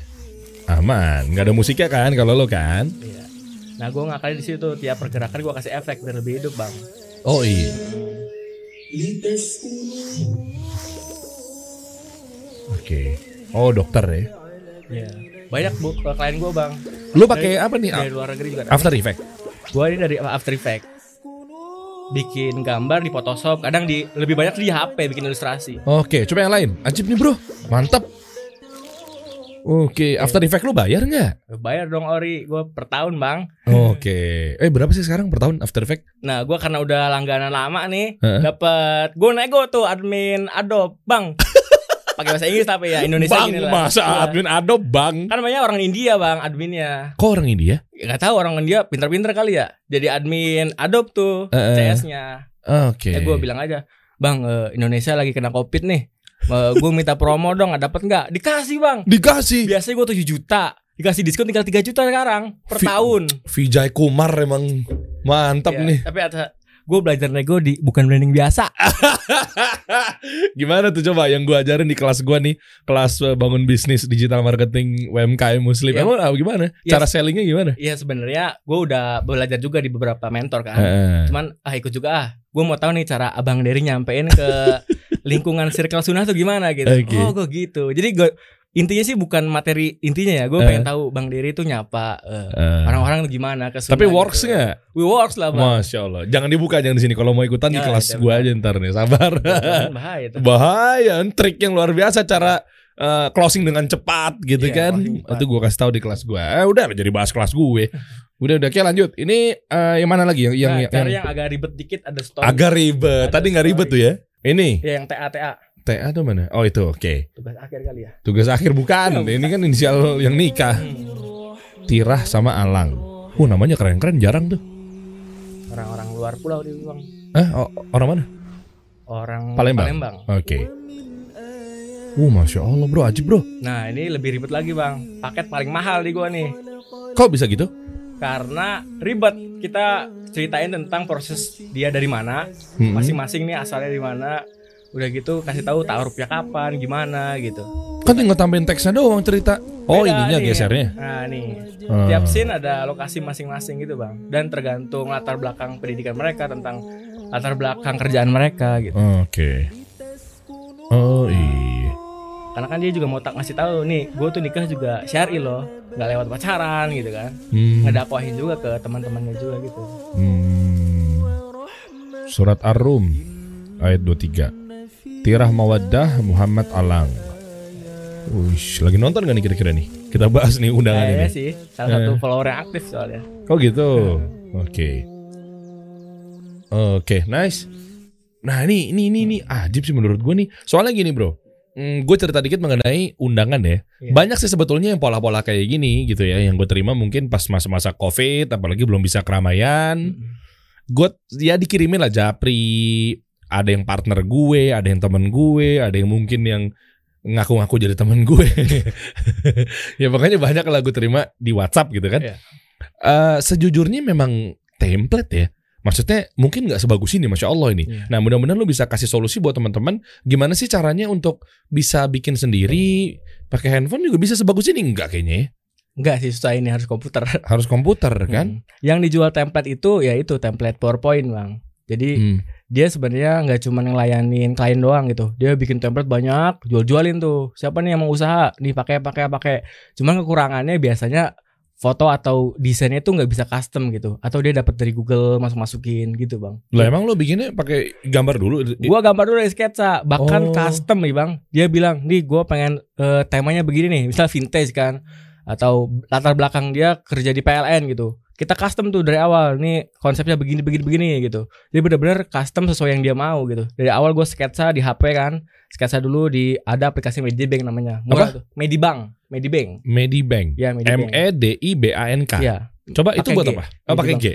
Aman. 0.68 1.28
Nggak 1.28 1.44
ada 1.46 1.54
musiknya 1.54 1.88
kan 1.88 2.12
kalau 2.14 2.34
lo 2.34 2.46
kan? 2.46 2.88
Iya. 2.98 3.24
Nah 3.78 3.88
gue 3.90 4.04
ngakali 4.04 4.34
di 4.38 4.46
situ 4.46 4.68
tiap 4.76 4.98
pergerakan 4.98 5.40
gue 5.40 5.54
kasih 5.58 5.74
efek 5.76 6.02
biar 6.02 6.16
lebih 6.18 6.40
hidup 6.40 6.54
bang. 6.54 6.74
Oh 7.24 7.42
iya. 7.42 7.70
Oke. 12.72 13.18
Oh 13.52 13.70
dokter 13.72 14.06
ya. 14.08 14.26
Iya. 14.92 15.10
Banyak 15.48 15.74
bu 15.80 15.90
klien 15.96 16.36
gue 16.40 16.52
bang. 16.52 16.72
Lu 17.16 17.24
pakai 17.28 17.60
apa 17.60 17.76
nih? 17.76 17.92
Dari 17.92 18.12
luar 18.12 18.36
negeri 18.36 18.48
juga. 18.56 18.64
After 18.68 18.92
Effect. 18.92 19.20
Gue 19.72 19.86
ini 19.92 19.98
dari 20.00 20.16
After 20.20 20.54
Effect. 20.56 20.84
Bikin 22.12 22.68
gambar 22.68 23.08
di 23.08 23.10
Photoshop, 23.12 23.64
kadang 23.64 23.88
di 23.88 24.04
lebih 24.20 24.36
banyak 24.36 24.60
di 24.60 24.68
HP 24.68 25.16
bikin 25.16 25.24
ilustrasi. 25.32 25.80
Oke, 25.88 26.28
coba 26.28 26.40
yang 26.44 26.54
lain. 26.54 26.70
Ajib 26.84 27.08
nih 27.08 27.16
bro, 27.16 27.40
mantap. 27.72 28.04
Oke, 29.62 30.18
After 30.18 30.42
Effect 30.42 30.66
lu 30.66 30.74
bayar 30.74 31.06
nggak? 31.06 31.56
Bayar 31.62 31.86
dong 31.88 32.10
Ori, 32.10 32.50
gue 32.50 32.62
per 32.74 32.90
tahun 32.90 33.16
bang. 33.16 33.46
Oke. 33.70 34.20
Eh 34.58 34.70
berapa 34.74 34.90
sih 34.90 35.06
sekarang 35.06 35.30
per 35.30 35.38
tahun 35.40 35.62
After 35.62 35.86
Effect? 35.86 36.10
Nah 36.26 36.42
gue 36.44 36.58
karena 36.58 36.82
udah 36.82 37.14
langganan 37.14 37.54
lama 37.54 37.86
nih, 37.86 38.18
Heeh. 38.20 38.42
dapat 38.42 39.14
gue 39.14 39.32
nego 39.32 39.62
tuh 39.70 39.86
admin 39.86 40.50
Adobe 40.50 40.98
bang. 41.06 41.38
Pakai 42.22 42.32
bahasa 42.32 42.46
Inggris 42.46 42.68
tapi 42.68 42.86
ya 42.88 43.00
Indonesia 43.02 43.34
bang, 43.36 43.48
gini 43.48 43.60
lah. 43.60 43.72
masa 43.74 44.02
Iya. 44.02 44.16
admin 44.24 44.48
Adobe 44.48 44.86
bang? 44.88 45.16
Kan 45.26 45.36
namanya 45.38 45.60
orang 45.62 45.80
India 45.80 46.14
bang 46.16 46.38
adminnya. 46.40 46.92
Kok 47.14 47.30
orang 47.32 47.48
India? 47.48 47.76
Ya, 47.92 48.06
Gak 48.08 48.22
tahu 48.22 48.36
orang 48.36 48.54
India 48.58 48.84
pinter-pinter 48.84 49.32
kali 49.32 49.56
ya. 49.56 49.68
Jadi 49.86 50.08
admin 50.08 50.72
Adobe 50.76 51.10
tuh 51.12 51.36
Eh, 51.48 51.58
eh. 51.58 51.76
CS-nya. 51.92 52.48
Oke. 52.88 53.10
Ya 53.10 53.20
gue 53.20 53.36
bilang 53.36 53.58
aja, 53.58 53.84
bang 54.16 54.38
eh, 54.42 54.68
Indonesia 54.74 55.14
lagi 55.14 55.32
kena 55.32 55.50
covid 55.50 55.82
nih. 55.84 56.08
gue 56.74 56.92
minta 56.92 57.14
promo 57.14 57.54
dong, 57.54 57.74
dapat 57.76 58.02
nggak? 58.02 58.26
Dikasih 58.30 58.78
bang. 58.78 59.00
Dikasih. 59.04 59.66
Biasanya 59.68 59.96
gue 59.96 60.08
7 60.12 60.26
juta. 60.28 60.64
Dikasih 60.92 61.22
diskon 61.22 61.46
tinggal 61.46 61.62
3 61.62 61.82
juta 61.82 62.02
sekarang 62.02 62.58
per 62.62 62.78
Vi- 62.78 62.86
tahun. 62.88 63.24
Vijay 63.44 63.90
Kumar 63.90 64.30
emang 64.36 64.86
mantap 65.22 65.74
Ya, 65.74 65.82
nih. 65.82 66.00
Tapi 66.02 66.20
ada 66.20 66.54
gue 66.92 67.00
belajar 67.00 67.32
nego 67.32 67.64
di 67.64 67.80
bukan 67.80 68.04
branding 68.04 68.36
biasa. 68.36 68.68
Gimana 70.60 70.92
tuh 70.92 71.00
coba 71.08 71.32
yang 71.32 71.48
gua 71.48 71.64
ajarin 71.64 71.88
di 71.88 71.96
kelas 71.96 72.20
gua 72.20 72.44
nih, 72.44 72.60
kelas 72.84 73.24
eh, 73.24 73.36
bangun 73.40 73.64
bisnis 73.64 74.04
digital 74.04 74.44
marketing 74.44 75.08
UMKM 75.08 75.64
Muslim. 75.64 75.96
Ya. 75.96 76.04
Emang 76.04 76.20
ah, 76.20 76.36
gimana? 76.36 76.76
Yes. 76.84 76.92
Cara 76.92 77.06
sellingnya 77.08 77.48
gimana? 77.48 77.72
Iya 77.80 77.96
sebenarnya 77.96 78.60
gue 78.60 78.80
udah 78.92 79.24
belajar 79.24 79.58
juga 79.58 79.80
di 79.80 79.88
beberapa 79.88 80.28
mentor 80.28 80.68
kan. 80.68 80.76
Heeh. 80.76 81.32
Cuman 81.32 81.56
ah 81.64 81.74
ikut 81.80 81.92
juga 81.96 82.10
ah. 82.12 82.28
Gue 82.52 82.68
mau 82.68 82.76
tahu 82.76 82.92
nih 83.00 83.08
cara 83.08 83.32
Abang 83.32 83.64
Dery 83.64 83.80
nyampein 83.80 84.28
ke 84.28 84.50
lingkungan 85.32 85.72
circle 85.72 86.04
sunnah 86.04 86.28
tuh 86.28 86.36
gimana 86.36 86.76
gitu. 86.76 86.92
Oke. 86.92 87.16
Oh 87.16 87.32
gue 87.32 87.48
gitu. 87.48 87.96
Jadi 87.96 88.10
gue 88.12 88.30
intinya 88.72 89.04
sih 89.04 89.14
bukan 89.14 89.44
materi 89.46 90.00
intinya 90.00 90.34
ya. 90.34 90.46
Gue 90.48 90.60
Eh. 90.60 90.66
pengen 90.66 90.84
tahu 90.84 91.10
Bang 91.10 91.28
Dery 91.28 91.52
tuh 91.52 91.64
nyapa 91.64 92.20
eh, 92.22 92.48
Eh. 92.52 92.84
orang-orang 92.86 93.28
gimana 93.28 93.68
ke 93.68 93.80
Tapi 93.80 94.06
works 94.06 94.42
gitu. 94.42 94.50
nggak? 94.50 94.74
We 94.92 95.04
works 95.04 95.36
lah 95.36 95.50
bang. 95.50 95.80
Masya 95.80 96.00
Allah. 96.02 96.22
Jangan 96.26 96.48
dibuka 96.48 96.80
jangan 96.80 96.96
di 96.96 97.04
sini. 97.04 97.14
Kalau 97.14 97.32
mau 97.32 97.42
ikutan 97.42 97.68
di 97.68 97.78
Ya, 97.78 97.86
kelas 97.86 98.06
jangan. 98.10 98.22
gua 98.22 98.34
aja 98.38 98.50
ntar 98.54 98.76
nih. 98.78 98.92
Sabar. 98.92 99.32
Bahaya 99.92 100.28
tuh. 100.30 100.40
Bahaya. 100.42 101.16
Trik 101.28 101.58
yang 101.58 101.72
luar 101.72 101.92
biasa 101.92 102.24
cara 102.24 102.64
eh, 102.94 103.28
closing 103.32 103.64
dengan 103.64 103.84
cepat 103.84 104.38
gitu 104.42 104.66
Iya, 104.66 104.92
kan. 104.94 104.94
Itu 105.04 105.44
gua 105.46 105.60
kasih 105.62 105.80
tahu 105.80 105.92
di 105.92 106.00
kelas 106.00 106.22
gua. 106.22 106.62
Eh 106.62 106.66
udah 106.66 106.92
jadi 106.92 107.10
bahas 107.10 107.30
kelas 107.30 107.52
gue. 107.52 107.90
Udah 108.38 108.56
udah 108.58 108.68
oke 108.68 108.80
lanjut. 108.80 109.10
Ini 109.16 109.38
eh, 109.58 109.96
yang 110.00 110.08
mana 110.08 110.24
lagi 110.24 110.46
yang 110.46 110.56
yang, 110.56 110.74
nah, 110.74 110.82
yang, 110.82 110.92
cara 110.92 111.10
yang 111.10 111.26
agak 111.26 111.48
ribet 111.50 111.72
dikit 111.76 112.02
ada 112.04 112.22
story. 112.22 112.44
agak 112.44 112.72
ribet. 112.72 113.28
Ada 113.28 113.34
Tadi 113.34 113.48
nggak 113.52 113.66
ribet 113.66 113.88
tuh 113.88 114.00
ya. 114.00 114.14
Ini 114.42 114.82
Ya 114.82 114.98
yang 114.98 115.06
TA 115.06 115.30
TA 115.30 115.54
TA 115.92 116.08
tuh 116.10 116.24
mana? 116.24 116.48
Oh 116.50 116.64
itu 116.64 116.82
oke. 116.82 117.30
tugas 117.32 117.60
akhir 117.60 117.80
kali 117.84 118.02
ya. 118.02 118.12
Tugas 118.22 118.48
akhir 118.48 118.72
bukan. 118.72 119.22
Ini 119.22 119.44
kan 119.46 119.60
inisial 119.62 119.96
yang 120.18 120.34
nikah. 120.34 120.80
Hmm. 120.80 121.60
Tirah 121.84 122.24
sama 122.24 122.56
Alang. 122.56 122.96
Uh 123.32 123.44
namanya 123.44 123.76
keren-keren 123.76 124.16
jarang 124.18 124.48
tuh. 124.48 124.62
Orang-orang 125.70 126.08
luar 126.12 126.34
pulau 126.36 126.60
di 126.62 126.72
bang. 126.74 127.00
Eh 127.34 127.48
o- 127.52 127.72
orang 127.92 128.08
mana? 128.10 128.24
Orang 129.04 129.44
Palembang. 129.54 129.86
Palembang. 129.86 130.16
Oke. 130.30 130.60
Uh 132.12 132.28
masya 132.28 132.60
Allah 132.60 132.86
bro, 132.86 133.04
ajib 133.04 133.24
bro. 133.26 133.40
Nah 133.62 133.88
ini 133.88 134.08
lebih 134.08 134.36
ribet 134.36 134.52
lagi 134.52 134.72
bang. 134.72 135.20
Paket 135.20 135.48
paling 135.48 135.68
mahal 135.68 136.04
di 136.04 136.12
gua 136.12 136.28
nih. 136.28 136.52
Kok 137.12 137.30
bisa 137.30 137.48
gitu? 137.48 137.72
Karena 138.18 138.80
ribet. 139.00 139.36
Kita 139.62 140.06
ceritain 140.28 140.68
tentang 140.68 141.06
proses 141.06 141.54
dia 141.70 141.88
dari 141.88 142.08
mana, 142.08 142.50
Hmm. 142.76 142.98
masing-masing 142.98 143.46
nih 143.46 143.58
asalnya 143.58 143.88
di 143.88 144.02
mana. 144.02 144.42
Udah 144.92 145.08
gitu 145.08 145.40
kasih 145.40 145.64
tahu 145.64 145.82
taruhnya 145.82 146.28
kapan, 146.28 146.76
gimana 146.76 147.36
gitu. 147.38 147.64
Kan 148.02 148.14
tinggal 148.14 148.36
tambahin 148.36 148.66
teksnya 148.66 148.92
doang 148.92 149.22
cerita. 149.22 149.56
Oh 149.86 150.04
Beda 150.04 150.12
ininya 150.12 150.38
nih. 150.38 150.48
gesernya. 150.48 150.88
Nah 150.94 151.24
nih, 151.26 151.46
Ah. 151.86 152.08
tiap 152.08 152.24
scene 152.26 152.52
ada 152.52 152.84
lokasi 152.84 153.20
masing-masing 153.20 153.80
gitu 153.80 153.96
bang. 153.96 154.16
Dan 154.28 154.48
tergantung 154.48 155.08
latar 155.08 155.36
belakang 155.36 155.78
pendidikan 155.78 156.14
mereka 156.14 156.46
tentang 156.46 156.84
latar 157.28 157.54
belakang 157.54 157.96
kerjaan 157.96 158.28
mereka 158.28 158.80
gitu. 158.80 158.96
Oke. 159.22 159.72
Oh 160.90 161.28
iya. 161.28 161.92
Karena 162.52 162.68
kan 162.68 162.80
dia 162.80 162.92
juga 162.92 163.08
mau 163.08 163.18
tak 163.18 163.34
ngasih 163.34 163.56
tahu 163.56 163.88
nih, 163.88 164.12
gue 164.12 164.28
tuh 164.30 164.42
nikah 164.42 164.68
juga 164.68 165.08
syari 165.08 165.40
loh, 165.40 165.64
nggak 165.90 166.08
lewat 166.10 166.28
pacaran 166.28 166.92
gitu 166.92 167.10
kan. 167.10 167.32
Hmm. 167.48 167.88
Ngedakwahin 167.88 168.36
juga 168.36 168.56
ke 168.58 168.72
teman-temannya 168.78 169.36
juga 169.36 169.56
gitu. 169.62 169.82
Hmm. 170.14 171.16
Surat 172.28 172.60
Ar-Rum 172.60 173.08
ayat 173.80 174.00
23. 174.02 174.61
Tirah 175.02 175.50
mawaddah 175.50 176.22
Muhammad 176.22 176.70
Alang. 176.78 177.10
Wih, 178.30 178.86
lagi 178.86 179.02
nonton 179.02 179.26
gak 179.26 179.34
nih 179.34 179.44
kira-kira 179.44 179.74
nih? 179.74 179.90
Kita 180.14 180.30
bahas 180.30 180.62
nih 180.62 180.70
undangan 180.70 181.10
Kayaknya 181.10 181.26
ini. 181.26 181.34
sih 181.34 181.50
salah 181.74 181.90
Eh. 181.90 181.94
satu 182.06 182.12
follower 182.22 182.46
yang 182.46 182.60
aktif 182.62 182.84
soalnya. 182.86 183.22
Oh 183.50 183.58
gitu. 183.58 183.90
Oke. 184.54 184.90
Oke, 186.70 187.18
nice. 187.26 187.66
Nah 188.46 188.62
ini 188.62 188.94
ini 188.94 189.10
ini 189.10 189.20
ini 189.26 189.38
ajib 189.42 189.84
sih 189.84 189.96
menurut 189.96 190.22
gue 190.22 190.34
nih. 190.38 190.48
Soalnya 190.70 190.94
gini 190.94 191.10
bro, 191.10 191.34
gue 191.76 192.16
cerita 192.16 192.38
dikit 192.38 192.62
mengenai 192.62 193.18
undangan 193.18 193.58
ya. 193.60 193.82
Iya. 194.00 194.12
Banyak 194.14 194.38
sih 194.38 194.54
sebetulnya 194.54 194.94
yang 194.94 195.02
pola-pola 195.02 195.42
kayak 195.42 195.66
gini 195.66 196.06
gitu 196.06 196.22
ya, 196.22 196.46
yang 196.46 196.56
gue 196.56 196.70
terima 196.70 196.94
mungkin 196.94 197.26
pas 197.26 197.42
masa-masa 197.50 197.90
covid, 197.90 198.54
apalagi 198.54 198.86
belum 198.86 199.02
bisa 199.02 199.26
keramaian. 199.26 200.14
Gue 200.86 201.10
ya 201.34 201.58
dikirimin 201.58 201.98
lah 202.00 202.12
japri, 202.12 203.18
ada 203.52 203.70
yang 203.70 203.84
partner 203.84 204.24
gue, 204.24 204.72
ada 204.72 204.88
yang 204.88 205.04
temen 205.04 205.28
gue, 205.28 205.84
ada 205.84 205.92
yang 205.94 206.08
mungkin 206.08 206.42
yang 206.48 206.64
ngaku-ngaku 207.22 207.76
jadi 207.78 207.94
temen 208.00 208.24
gue. 208.24 208.48
ya 210.02 210.08
makanya 210.10 210.40
banyak 210.40 210.66
lah 210.66 210.80
gue 210.80 210.94
terima 210.96 211.28
di 211.36 211.52
WhatsApp 211.52 211.92
gitu 211.92 212.08
kan. 212.08 212.24
Iya. 212.24 212.36
Eh, 213.04 213.38
sejujurnya 213.44 214.02
memang 214.02 214.56
template 214.80 215.32
ya. 215.36 215.48
Maksudnya 215.82 216.30
mungkin 216.38 216.70
nggak 216.70 216.78
sebagus 216.78 217.18
ini, 217.18 217.26
masya 217.26 217.50
Allah 217.50 217.74
ini. 217.74 217.86
Iya. 217.90 218.06
Nah 218.10 218.22
mudah-mudahan 218.22 218.58
lu 218.58 218.70
bisa 218.70 218.86
kasih 218.86 219.10
solusi 219.10 219.42
buat 219.42 219.58
teman-teman. 219.58 220.02
Gimana 220.26 220.54
sih 220.54 220.70
caranya 220.70 221.10
untuk 221.10 221.46
bisa 221.74 222.06
bikin 222.06 222.38
sendiri 222.38 223.18
pakai 223.50 223.74
handphone 223.82 224.06
juga 224.06 224.22
bisa 224.22 224.38
sebagus 224.38 224.70
ini? 224.70 224.82
Enggak 224.86 225.14
kayaknya 225.14 225.36
ya. 225.36 225.48
Enggak 225.92 226.16
sih 226.24 226.32
susah 226.32 226.56
ini 226.56 226.70
harus 226.72 226.88
komputer. 226.88 227.26
Harus 227.52 227.68
komputer 227.68 228.14
kan. 228.30 228.64
Hmm. 228.64 228.80
Yang 228.80 228.98
dijual 229.10 229.30
template 229.36 229.68
itu 229.68 230.06
ya 230.06 230.16
itu 230.16 230.38
template 230.40 230.80
PowerPoint 230.80 231.28
bang. 231.28 231.50
Jadi 231.90 232.10
Hmm. 232.16 232.40
Dia 232.72 232.88
sebenarnya 232.88 233.44
nggak 233.44 233.68
cuma 233.68 233.84
ngelayanin 233.84 234.56
klien 234.56 234.80
doang 234.80 235.12
gitu. 235.12 235.36
Dia 235.36 235.60
bikin 235.60 235.84
template 235.84 236.08
banyak, 236.08 236.64
jual-jualin 236.64 237.20
tuh. 237.20 237.52
Siapa 237.60 237.84
nih 237.84 238.00
yang 238.00 238.08
mau 238.08 238.10
usaha? 238.10 238.56
Nih 238.64 238.72
pakai 238.72 239.04
pakai 239.04 239.28
pakai. 239.28 239.56
Cuman 240.00 240.24
kekurangannya 240.24 240.80
biasanya 240.80 241.36
foto 241.76 242.08
atau 242.08 242.54
desainnya 242.56 243.04
tuh 243.04 243.20
nggak 243.20 243.28
bisa 243.28 243.44
custom 243.44 243.92
gitu. 243.92 244.16
Atau 244.24 244.40
dia 244.40 244.56
dapat 244.56 244.80
dari 244.80 244.96
Google 244.96 245.42
masuk-masukin 245.44 246.16
gitu 246.16 246.40
bang. 246.40 246.56
Lah 246.72 246.88
emang 246.88 247.04
lu 247.04 247.18
bikinnya 247.18 247.52
pakai 247.52 248.08
gambar 248.08 248.36
dulu? 248.40 248.56
Gua 248.80 249.04
gambar 249.04 249.26
dulu 249.28 249.38
dari 249.44 249.52
sketsa, 249.52 250.00
Oh. 250.00 250.08
bahkan 250.08 250.54
custom 250.56 251.04
nih 251.04 251.12
bang. 251.12 251.30
Dia 251.52 251.66
bilang, 251.68 252.06
nih 252.08 252.24
gua 252.24 252.48
pengen 252.48 252.80
eh, 252.96 253.26
temanya 253.28 253.66
begini 253.68 253.92
nih, 253.92 254.04
misal 254.14 254.30
vintage 254.30 254.72
kan, 254.72 255.02
atau 255.44 255.90
latar 256.08 256.38
belakang 256.38 256.70
dia 256.72 257.02
kerja 257.02 257.34
di 257.34 257.42
PLN 257.42 257.90
gitu. 257.90 258.21
Kita 258.36 258.54
custom 258.58 258.90
tuh 258.90 259.02
dari 259.02 259.18
awal. 259.18 259.58
Nih 259.58 259.90
konsepnya 259.98 260.36
begini 260.36 260.62
begini 260.62 260.84
begini 260.84 261.08
gitu. 261.24 261.46
Jadi 261.70 261.82
benar-benar 261.82 262.26
custom 262.28 262.66
sesuai 262.66 262.98
yang 262.98 263.02
dia 263.02 263.16
mau 263.16 263.44
gitu. 263.48 263.68
Dari 263.78 263.90
awal 263.92 264.12
gue 264.12 264.26
sketsa 264.26 264.72
di 264.72 264.82
HP 264.82 265.02
kan. 265.14 265.44
Sketsa 265.72 266.04
dulu 266.04 266.28
di 266.28 266.60
ada 266.68 266.92
aplikasi 266.92 267.24
Medibank 267.24 267.64
namanya. 267.64 268.04
Murah 268.04 268.30
tuh. 268.36 268.44
Medibank, 268.60 269.16
Medibank. 269.32 269.80
Medibank. 269.88 270.48
Ya, 270.60 270.76
M 270.76 270.84
Medibank. 270.84 271.12
E 271.16 271.26
D 271.32 271.44
I 271.56 271.72
B 271.80 271.84
A 271.96 272.12
N 272.12 272.28
K. 272.28 272.34
Iya, 272.44 272.72
Coba 272.92 273.16
itu 273.16 273.32
Pakai 273.32 273.36
buat 273.38 273.46
G. 273.48 273.52
apa? 273.56 273.64
Oh, 273.88 273.96
pakai 273.96 274.16
G. 274.20 274.26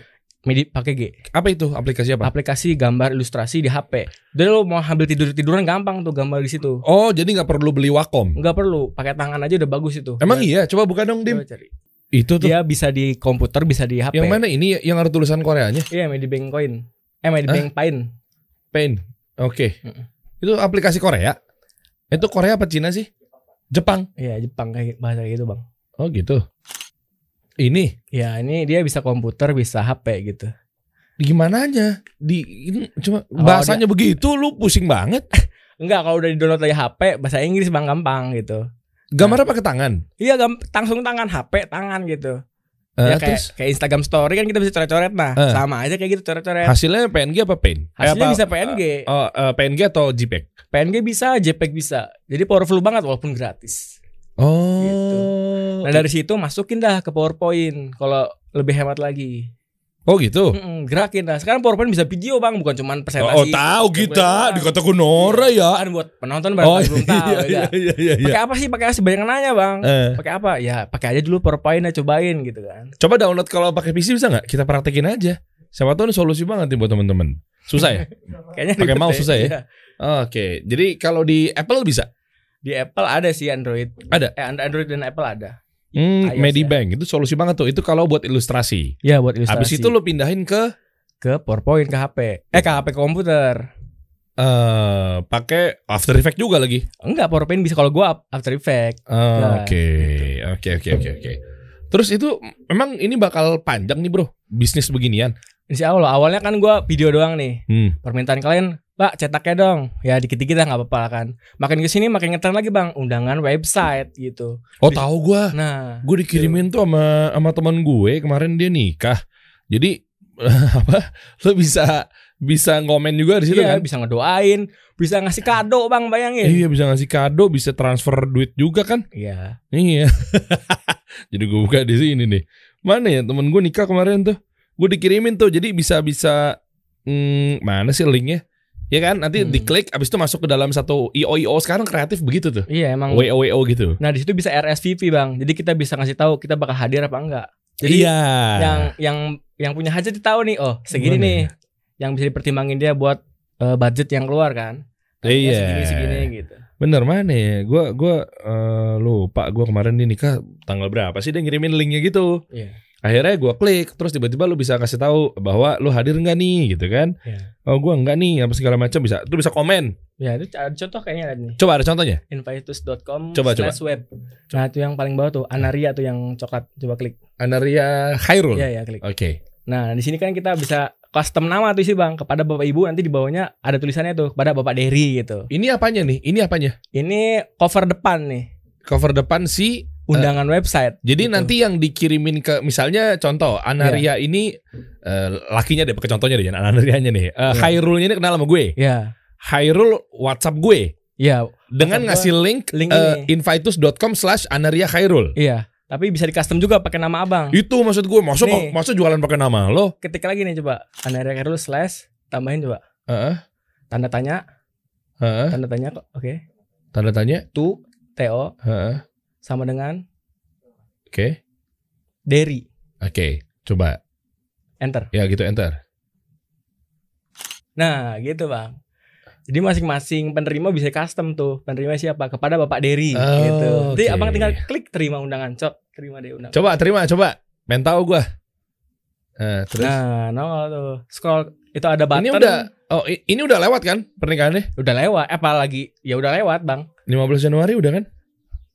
Medi 0.47 0.63
pakai 0.63 0.93
G. 0.95 1.03
Apa 1.35 1.51
itu 1.51 1.75
aplikasi 1.75 2.15
apa? 2.15 2.31
Aplikasi 2.31 2.79
gambar 2.79 3.11
ilustrasi 3.19 3.67
di 3.67 3.69
HP. 3.69 4.07
Jadi 4.31 4.47
lo 4.47 4.63
mau 4.63 4.79
ambil 4.79 5.11
tidur-tiduran 5.11 5.67
gampang 5.67 6.07
tuh 6.07 6.15
gambar 6.15 6.39
di 6.39 6.47
situ. 6.47 6.79
Oh, 6.87 7.11
jadi 7.11 7.27
nggak 7.27 7.51
perlu 7.51 7.75
beli 7.75 7.91
Wacom. 7.91 8.31
Nggak 8.31 8.55
perlu, 8.55 8.95
pakai 8.95 9.19
tangan 9.19 9.43
aja 9.43 9.59
udah 9.59 9.67
bagus 9.67 9.99
itu. 9.99 10.15
Emang 10.23 10.39
Dia- 10.39 10.63
iya? 10.63 10.71
Coba 10.71 10.87
buka 10.87 11.03
dong, 11.03 11.27
Dim. 11.27 11.43
coba 11.43 11.51
cari. 11.51 11.67
Itu 12.09 12.39
tuh. 12.39 12.47
Dia 12.47 12.63
bisa 12.63 12.89
di 12.91 13.19
komputer, 13.19 13.67
bisa 13.67 13.83
di 13.85 13.99
HP. 13.99 14.15
Yang 14.15 14.31
mana 14.31 14.47
ini 14.47 14.79
yang 14.81 14.97
ada 14.97 15.11
tulisan 15.11 15.43
Koreanya? 15.43 15.83
Iya, 15.91 16.07
Medibank 16.07 16.51
Coin. 16.51 16.87
Eh, 17.21 17.31
Medibank 17.31 17.75
Pain. 17.75 18.15
Paint. 18.71 19.03
Oke. 19.37 19.83
Mm-mm. 19.83 20.05
Itu 20.39 20.55
aplikasi 20.57 21.03
Korea. 21.03 21.35
Itu 22.07 22.31
Korea 22.31 22.55
apa 22.55 22.71
Cina 22.71 22.95
sih? 22.95 23.11
Jepang. 23.67 24.07
Iya, 24.15 24.39
Jepang 24.39 24.71
kayak 24.71 25.03
bahasa 25.03 25.27
gitu, 25.27 25.43
Bang. 25.43 25.67
Oh, 25.99 26.07
gitu. 26.07 26.39
Ini 27.57 28.05
Ya, 28.13 28.37
ini 28.39 28.69
dia 28.69 28.85
bisa 28.85 29.01
komputer, 29.01 29.57
bisa 29.57 29.81
HP 29.81 30.07
gitu. 30.29 30.49
gimana 31.17 31.65
aja? 31.65 32.05
Di 32.21 32.45
ini 32.45 32.93
cuma 33.01 33.25
Oh, 33.33 33.41
bahasanya 33.41 33.89
begitu 33.89 34.37
lu 34.37 34.53
pusing 34.61 34.85
banget. 34.85 35.25
Enggak, 35.81 36.05
kalau 36.05 36.21
udah 36.21 36.29
di-download 36.29 36.61
dari 36.61 36.77
HP, 36.77 37.17
bahasa 37.17 37.41
Inggris 37.41 37.73
Bang 37.73 37.89
gampang 37.89 38.37
gitu. 38.37 38.69
Gambarnya 39.07 39.47
pakai 39.47 39.63
tangan. 39.63 39.93
Iya, 40.17 40.35
gam- 40.35 40.59
langsung 40.59 41.01
tangan 41.01 41.29
HP, 41.29 41.71
tangan 41.71 42.03
gitu. 42.07 42.43
Eh, 42.97 43.05
ya 43.05 43.21
kayak 43.21 43.21
terus 43.21 43.45
kayak 43.53 43.71
Instagram 43.77 44.03
story 44.03 44.35
kan 44.35 44.49
kita 44.49 44.57
bisa 44.57 44.73
coret-coret 44.73 45.13
nah. 45.13 45.37
Eh. 45.37 45.53
Sama 45.53 45.85
aja 45.85 45.95
kayak 45.95 46.17
gitu 46.17 46.23
coret-coret. 46.25 46.65
hasilnya 46.65 47.13
PNG 47.13 47.45
apa 47.45 47.61
Paint? 47.61 47.81
Eh, 47.85 47.93
Hasilnya 47.93 48.25
apa- 48.25 48.33
bisa 48.33 48.45
PNG. 48.49 48.83
Oh, 49.05 49.29
eh, 49.29 49.53
PNG 49.53 49.81
atau 49.85 50.05
JPEG? 50.11 50.45
PNG 50.67 50.97
bisa, 51.05 51.37
JPEG 51.37 51.71
bisa. 51.71 52.09
Jadi 52.25 52.43
powerful 52.43 52.81
banget 52.81 53.05
walaupun 53.05 53.37
gratis. 53.37 54.01
Oh. 54.35 54.81
Gitu. 54.81 55.19
Nah 55.85 55.93
dari 55.93 56.09
situ 56.09 56.33
masukin 56.35 56.81
dah 56.81 56.99
ke 56.99 57.13
PowerPoint 57.13 57.93
kalau 57.95 58.27
lebih 58.51 58.73
hemat 58.75 58.97
lagi. 58.97 59.53
Oh 60.07 60.23
gitu. 60.23 60.55
Mm-mm, 60.55 60.87
gerakin 60.87 61.27
dah. 61.27 61.35
Sekarang 61.43 61.59
PowerPoint 61.59 61.91
bisa 61.91 62.07
video 62.07 62.39
bang, 62.39 62.55
bukan 62.63 62.79
cuman 62.79 63.03
presentasi. 63.03 63.35
Oh, 63.35 63.43
oh, 63.43 63.47
tahu 63.51 63.87
kita 63.91 64.55
di 64.55 64.63
kota 64.63 64.79
Kunora 64.79 65.51
ya. 65.51 65.83
Kan 65.83 65.91
buat 65.91 66.15
penonton 66.23 66.55
Oh 66.55 66.79
barangkali 66.79 66.87
belum 66.87 67.05
tahu. 67.11 67.27
iya 67.27 67.43
ya. 67.43 67.43
iya 67.51 67.63
iya 67.75 67.95
iya. 67.99 68.15
iya. 68.15 68.27
Pakai 68.31 68.41
apa 68.47 68.55
sih? 68.55 68.67
Pakai 68.71 68.85
apa 68.87 68.95
sih? 68.95 69.03
Banyak 69.03 69.19
yang 69.19 69.27
nanya 69.27 69.53
bang. 69.59 69.77
Eh, 69.83 70.09
Pakai 70.15 70.33
apa? 70.39 70.53
Ya 70.63 70.87
pakai 70.87 71.19
aja 71.19 71.21
dulu 71.27 71.43
PowerPoint 71.43 71.91
cobain 71.91 72.37
gitu 72.47 72.61
kan. 72.63 72.87
coba 72.95 73.15
download 73.19 73.49
kalau 73.51 73.75
pakai 73.75 73.91
PC 73.91 74.15
bisa 74.15 74.31
nggak? 74.31 74.47
Kita 74.47 74.63
praktekin 74.63 75.11
aja. 75.11 75.43
Siapa 75.75 75.99
tahu 75.99 76.09
ini 76.09 76.15
solusi 76.15 76.47
banget 76.47 76.71
nih 76.71 76.79
buat 76.79 76.91
teman-teman. 76.95 77.43
Susah 77.67 77.91
ya? 77.91 78.03
Kayaknya 78.55 78.75
Pakai 78.79 78.95
mouse 78.95 79.19
susah 79.19 79.35
ya? 79.35 79.47
Iya. 79.51 79.61
Oke. 80.23 80.63
Jadi 80.63 81.03
kalau 81.03 81.27
di 81.27 81.51
Apple 81.51 81.83
bisa. 81.83 82.15
Di 82.63 82.79
Apple 82.79 83.11
ada 83.11 83.35
sih 83.35 83.51
Android. 83.51 83.91
Ada? 84.07 84.39
Eh 84.39 84.45
Android 84.47 84.87
dan 84.87 85.03
Apple 85.03 85.27
ada. 85.27 85.66
Hmm, 85.97 86.37
Medibank 86.37 86.93
itu 86.93 87.09
solusi 87.09 87.33
banget 87.33 87.57
tuh. 87.57 87.73
Itu 87.73 87.81
kalau 87.81 88.05
buat 88.05 88.21
ilustrasi. 88.21 89.01
Ya 89.01 89.17
buat 89.17 89.33
ilustrasi. 89.33 89.57
Habis 89.57 89.71
itu 89.81 89.89
lo 89.89 90.05
pindahin 90.05 90.45
ke 90.45 90.77
ke 91.17 91.41
PowerPoint 91.41 91.89
ke 91.89 91.97
HP. 91.97 92.19
Eh 92.53 92.61
ke 92.61 92.69
HP 92.69 92.93
komputer. 92.93 93.73
eh 94.37 95.17
pakai 95.25 95.81
After 95.89 96.13
Effects 96.13 96.37
juga 96.37 96.61
lagi. 96.61 96.85
Enggak, 97.01 97.33
PowerPoint 97.33 97.65
bisa 97.65 97.73
kalau 97.73 97.89
gua 97.89 98.21
After 98.29 98.53
Effect. 98.53 99.09
Nah, 99.09 99.65
Oke, 99.65 99.87
oke, 100.45 100.69
oke, 100.77 100.89
oke, 100.93 101.09
oke. 101.17 101.33
Terus 101.89 102.09
itu 102.13 102.29
memang 102.69 103.01
ini 103.01 103.17
bakal 103.17 103.65
panjang 103.65 104.05
nih 104.05 104.13
bro, 104.13 104.29
bisnis 104.45 104.93
beginian. 104.93 105.33
Insya 105.67 105.97
Allah 105.97 106.13
awalnya 106.13 106.45
kan 106.45 106.61
gua 106.61 106.85
video 106.85 107.09
doang 107.09 107.41
nih. 107.41 107.65
Hmm. 107.65 107.97
Permintaan 107.99 108.45
kalian, 108.45 108.77
Pak 108.97 109.21
cetaknya 109.21 109.55
dong. 109.61 109.81
Ya 110.01 110.17
dikit-dikit 110.17 110.57
lah 110.57 110.73
nggak 110.73 110.81
apa-apa 110.89 111.03
kan. 111.13 111.27
Makin 111.61 111.85
ke 111.85 111.89
sini 111.93 112.09
makin 112.09 112.33
ngetren 112.33 112.57
lagi 112.57 112.73
bang, 112.73 112.97
undangan 112.97 113.45
website 113.45 114.17
gitu. 114.17 114.65
Oh 114.81 114.89
Bis- 114.89 114.97
tahu 114.97 115.15
gua, 115.21 115.53
Nah, 115.53 116.01
gue 116.01 116.17
dikirimin 116.25 116.73
tuh 116.73 116.89
sama 116.89 117.29
sama 117.37 117.51
teman 117.53 117.85
gue 117.85 118.25
kemarin 118.25 118.57
dia 118.57 118.73
nikah. 118.73 119.21
Jadi 119.69 120.01
apa? 120.81 121.13
Lo 121.45 121.53
bisa 121.53 122.09
bisa 122.37 122.81
ngomen 122.81 123.17
juga 123.17 123.41
di 123.41 123.53
situ 123.53 123.61
iya 123.61 123.77
kan? 123.77 123.85
bisa 123.85 123.97
ngedoain, 124.01 124.69
bisa 124.97 125.21
ngasih 125.21 125.45
kado 125.45 125.93
bang, 125.93 126.09
bayangin. 126.09 126.49
Iya 126.49 126.67
bisa 126.73 126.89
ngasih 126.89 127.09
kado, 127.09 127.53
bisa 127.53 127.77
transfer 127.77 128.17
duit 128.33 128.57
juga 128.57 128.81
kan? 128.81 129.05
Iya. 129.13 129.61
Iya. 129.73 130.09
Jadi 131.33 131.45
gue 131.45 131.61
buka 131.61 131.85
di 131.85 132.01
sini 132.01 132.25
nih. 132.25 132.49
Mana 132.81 133.13
ya 133.13 133.21
temen 133.21 133.53
gue 133.53 133.61
nikah 133.61 133.85
kemarin 133.85 134.25
tuh. 134.25 134.37
Gue 134.81 134.89
dikirimin 134.89 135.37
tuh. 135.37 135.53
Jadi 135.53 135.77
bisa 135.77 136.01
bisa 136.01 136.61
hmm, 137.05 137.61
mana 137.61 137.93
sih 137.93 138.09
linknya? 138.09 138.45
Ya 138.87 139.03
kan 139.03 139.19
nanti 139.19 139.43
Hmm. 139.43 139.51
diklik 139.51 139.91
abis 139.91 140.07
itu 140.07 140.19
masuk 140.19 140.47
ke 140.47 140.49
dalam 140.49 140.71
satu 140.71 141.11
IO 141.11 141.35
IO 141.35 141.59
sekarang 141.59 141.83
kreatif 141.83 142.23
begitu 142.23 142.55
tuh. 142.55 142.63
Iya 142.71 142.95
emang. 142.95 143.19
WO 143.19 143.43
WO 143.43 143.59
gitu. 143.67 143.99
Nah 143.99 144.15
di 144.15 144.23
situ 144.23 144.31
bisa 144.31 144.55
RSVP 144.55 145.11
bang. 145.11 145.35
Jadi 145.43 145.53
kita 145.59 145.75
bisa 145.75 145.99
ngasih 145.99 146.15
tahu 146.15 146.39
kita 146.39 146.55
bakal 146.55 146.79
hadir 146.79 147.03
apa 147.03 147.19
enggak. 147.19 147.47
Jadi 147.77 148.07
iya. 148.07 148.19
yang 148.63 148.81
yang 148.97 149.17
yang 149.59 149.73
punya 149.75 149.91
hajat 149.93 150.17
tahu 150.23 150.49
nih, 150.49 150.57
oh 150.57 150.81
segini 150.87 151.19
Gimana 151.19 151.27
nih, 151.27 151.41
yang 151.99 152.11
bisa 152.17 152.25
dipertimbangin 152.31 152.79
dia 152.79 152.93
buat 152.95 153.21
eh, 153.59 153.77
budget 153.77 154.09
yang 154.13 154.25
keluar 154.25 154.55
kan. 154.55 154.87
Ya, 155.21 155.35
Iya. 155.35 155.53
Segini 155.59 155.83
segini 155.85 156.19
gitu. 156.41 156.55
Bener 156.77 157.03
mana 157.09 157.33
ya? 157.33 157.65
Gua 157.67 157.91
gua 157.91 158.25
eh, 158.25 158.95
lupa 159.03 159.49
gua 159.51 159.65
kemarin 159.67 159.99
nih 159.99 160.09
nikah 160.09 160.39
tanggal 160.65 160.89
berapa 160.89 161.17
sih 161.19 161.35
dia 161.35 161.43
ngirimin 161.43 161.75
linknya 161.75 162.01
gitu. 162.01 162.47
Iya. 162.55 162.71
Akhirnya 163.07 163.39
gua 163.39 163.55
klik 163.55 163.95
terus 163.95 164.11
tiba-tiba 164.11 164.51
lu 164.51 164.59
bisa 164.59 164.75
kasih 164.83 164.99
tahu 164.99 165.31
bahwa 165.39 165.79
lu 165.79 165.95
hadir 165.95 166.19
nggak 166.19 166.35
nih 166.35 166.75
gitu 166.75 166.91
kan? 166.91 167.15
Iya. 167.23 167.55
Oh 167.63 167.79
gua 167.79 167.95
nggak 167.95 168.19
nih 168.19 168.43
apa 168.43 168.51
segala 168.59 168.75
macam 168.75 168.99
bisa. 168.99 169.23
Lu 169.31 169.39
bisa 169.39 169.55
komen. 169.55 169.95
Ya 170.19 170.35
itu 170.35 170.51
ada 170.59 170.75
contoh 170.75 171.01
kayaknya 171.07 171.25
ada 171.31 171.35
nih. 171.39 171.55
Coba 171.55 171.79
ada 171.79 171.85
contohnya. 171.87 172.19
Invitus.com 172.27 173.31
Coba, 173.31 173.55
slash 173.55 173.79
web. 173.87 174.11
Nah 174.51 174.67
itu 174.67 174.83
yang 174.83 174.99
paling 174.99 175.15
bawah 175.15 175.31
tuh 175.31 175.45
Anaria 175.47 175.95
tuh 175.95 176.03
yang 176.03 176.35
coklat. 176.35 176.67
Coba 176.75 176.99
klik. 176.99 177.23
Anaria 177.39 178.19
Khairul. 178.19 178.59
Iya 178.59 178.81
ya 178.81 178.83
klik. 178.83 179.07
Oke. 179.07 179.47
Nah 179.71 179.95
di 179.95 180.03
sini 180.03 180.19
kan 180.19 180.35
kita 180.35 180.59
bisa 180.59 180.91
custom 181.15 181.47
nama 181.47 181.71
tuh 181.73 181.87
sih 181.87 181.95
bang 181.95 182.19
kepada 182.19 182.45
bapak 182.45 182.67
ibu 182.67 182.85
nanti 182.85 183.01
di 183.01 183.09
bawahnya 183.09 183.57
ada 183.63 183.81
tulisannya 183.81 184.13
tuh 184.13 184.35
kepada 184.35 184.51
bapak 184.51 184.75
Derry 184.75 185.23
gitu. 185.23 185.47
Ini 185.47 185.79
apanya 185.79 186.03
nih? 186.03 186.19
Ini 186.27 186.39
apanya? 186.45 186.77
Ini 186.91 187.55
cover 187.55 187.87
depan 187.87 188.27
nih 188.27 188.57
Cover 188.87 189.11
depan 189.11 189.51
si. 189.51 189.91
Undangan 190.07 190.47
website. 190.47 190.99
Jadi 191.03 191.27
Gitu. 191.27 191.33
nanti 191.33 191.55
yang 191.61 191.77
dikirimin 191.77 192.39
ke 192.39 192.59
misalnya 192.61 193.15
contoh 193.17 193.59
Anaria 193.59 194.17
ini 194.17 194.55
eh, 195.03 195.29
lakinya 195.49 195.83
deh 195.83 195.93
pakai 195.93 196.11
contohnya 196.11 196.35
deh 196.35 196.47
Anarianya 196.49 197.11
nih. 197.11 197.27
Eh, 197.27 197.35
Iya. 197.35 197.53
Khairulnya 197.55 198.07
ini 198.07 198.15
kenal 198.15 198.35
sama 198.35 198.45
gue. 198.45 198.75
Ya, 198.75 199.15
Khairul 199.39 199.95
WhatsApp 200.13 200.57
gue 200.57 200.95
ya, 201.15 201.47
dengan 201.69 202.03
WhatsApp 202.03 202.23
ngasih 202.23 202.33
link, 202.37 202.63
link 202.73 202.91
eh, 202.91 202.99
ini. 203.23 203.35
invitus.com 203.35 204.13
slash 204.13 204.47
Anaria 204.49 204.87
Khairul. 204.87 205.35
iya. 205.35 205.67
Tapi 205.87 206.11
bisa 206.11 206.27
di 206.27 206.35
custom 206.35 206.59
juga 206.59 206.83
pakai 206.83 206.99
nama 206.99 207.23
abang. 207.23 207.47
Itu 207.51 207.79
maksud 207.79 208.05
gue, 208.05 208.19
masa 208.19 208.43
Nih. 208.43 208.75
masa 208.75 208.91
jualan 208.91 209.23
pakai 209.23 209.39
nama 209.39 209.71
lo? 209.71 209.95
Ketik 209.97 210.19
lagi 210.21 210.43
nih 210.43 210.59
coba 210.59 210.83
Anaria 211.01 211.31
Carol 211.37 211.55
slash 211.55 212.11
tambahin 212.27 212.59
coba 212.59 212.83
Heeh. 213.07 213.39
tanda 213.87 214.11
tanya, 214.11 214.51
Heeh. 215.17 215.47
tanda 215.47 215.71
tanya 215.71 215.95
kok. 215.95 216.11
Oke. 216.11 216.43
Tanda 216.91 217.15
tanya. 217.15 217.47
Tu 217.49 217.79
TO 218.19 218.59
Heeh. 218.59 219.06
Sama 219.47 219.63
dengan 219.63 220.03
Oke. 221.07 221.47
Derry. 222.27 222.67
Oke. 222.99 223.47
Coba. 223.63 224.03
Enter. 224.83 225.07
Ya 225.15 225.23
gitu 225.31 225.47
enter. 225.47 225.87
Nah, 227.79 228.19
gitu, 228.19 228.51
Bang. 228.51 228.83
Jadi 229.47 229.63
masing-masing 229.63 230.35
penerima 230.35 230.75
bisa 230.75 230.91
custom 230.91 231.39
tuh. 231.39 231.63
Penerima 231.63 231.95
siapa? 231.95 232.27
Kepada 232.27 232.59
Bapak 232.59 232.83
Derry 232.83 233.15
Oh, 233.15 233.23
gitu. 233.47 233.71
Jadi 233.95 234.05
oke. 234.11 234.15
Abang 234.19 234.31
tinggal 234.35 234.53
klik 234.67 234.91
terima 234.91 235.23
undangan, 235.23 235.55
cok. 235.55 235.95
Terima 235.95 236.19
deh 236.19 236.35
undangan. 236.35 236.51
Coba 236.51 236.75
terima, 236.75 237.07
coba. 237.07 237.39
Pengen 237.71 237.87
tahu 237.87 238.01
gua. 238.11 238.23
Nah, 239.39 239.63
terus 239.71 239.87
Nah, 239.87 240.35
nongol 240.35 240.65
tuh. 240.75 240.97
Scroll 241.07 241.55
itu 241.71 241.87
ada 241.87 242.05
button. 242.11 242.27
ini 242.27 242.31
udah 242.35 242.57
oh 242.91 243.05
ini 243.07 243.41
udah 243.47 243.59
lewat 243.63 243.83
kan 243.87 243.99
pernikahannya? 244.19 244.75
udah 244.75 244.95
lewat. 245.07 245.27
Eh, 245.31 245.39
apalagi 245.39 245.83
ya 246.03 246.19
udah 246.19 246.35
lewat, 246.43 246.67
Bang. 246.67 246.91
15 247.07 247.47
Januari 247.47 247.79
udah 247.79 248.03
kan? 248.03 248.05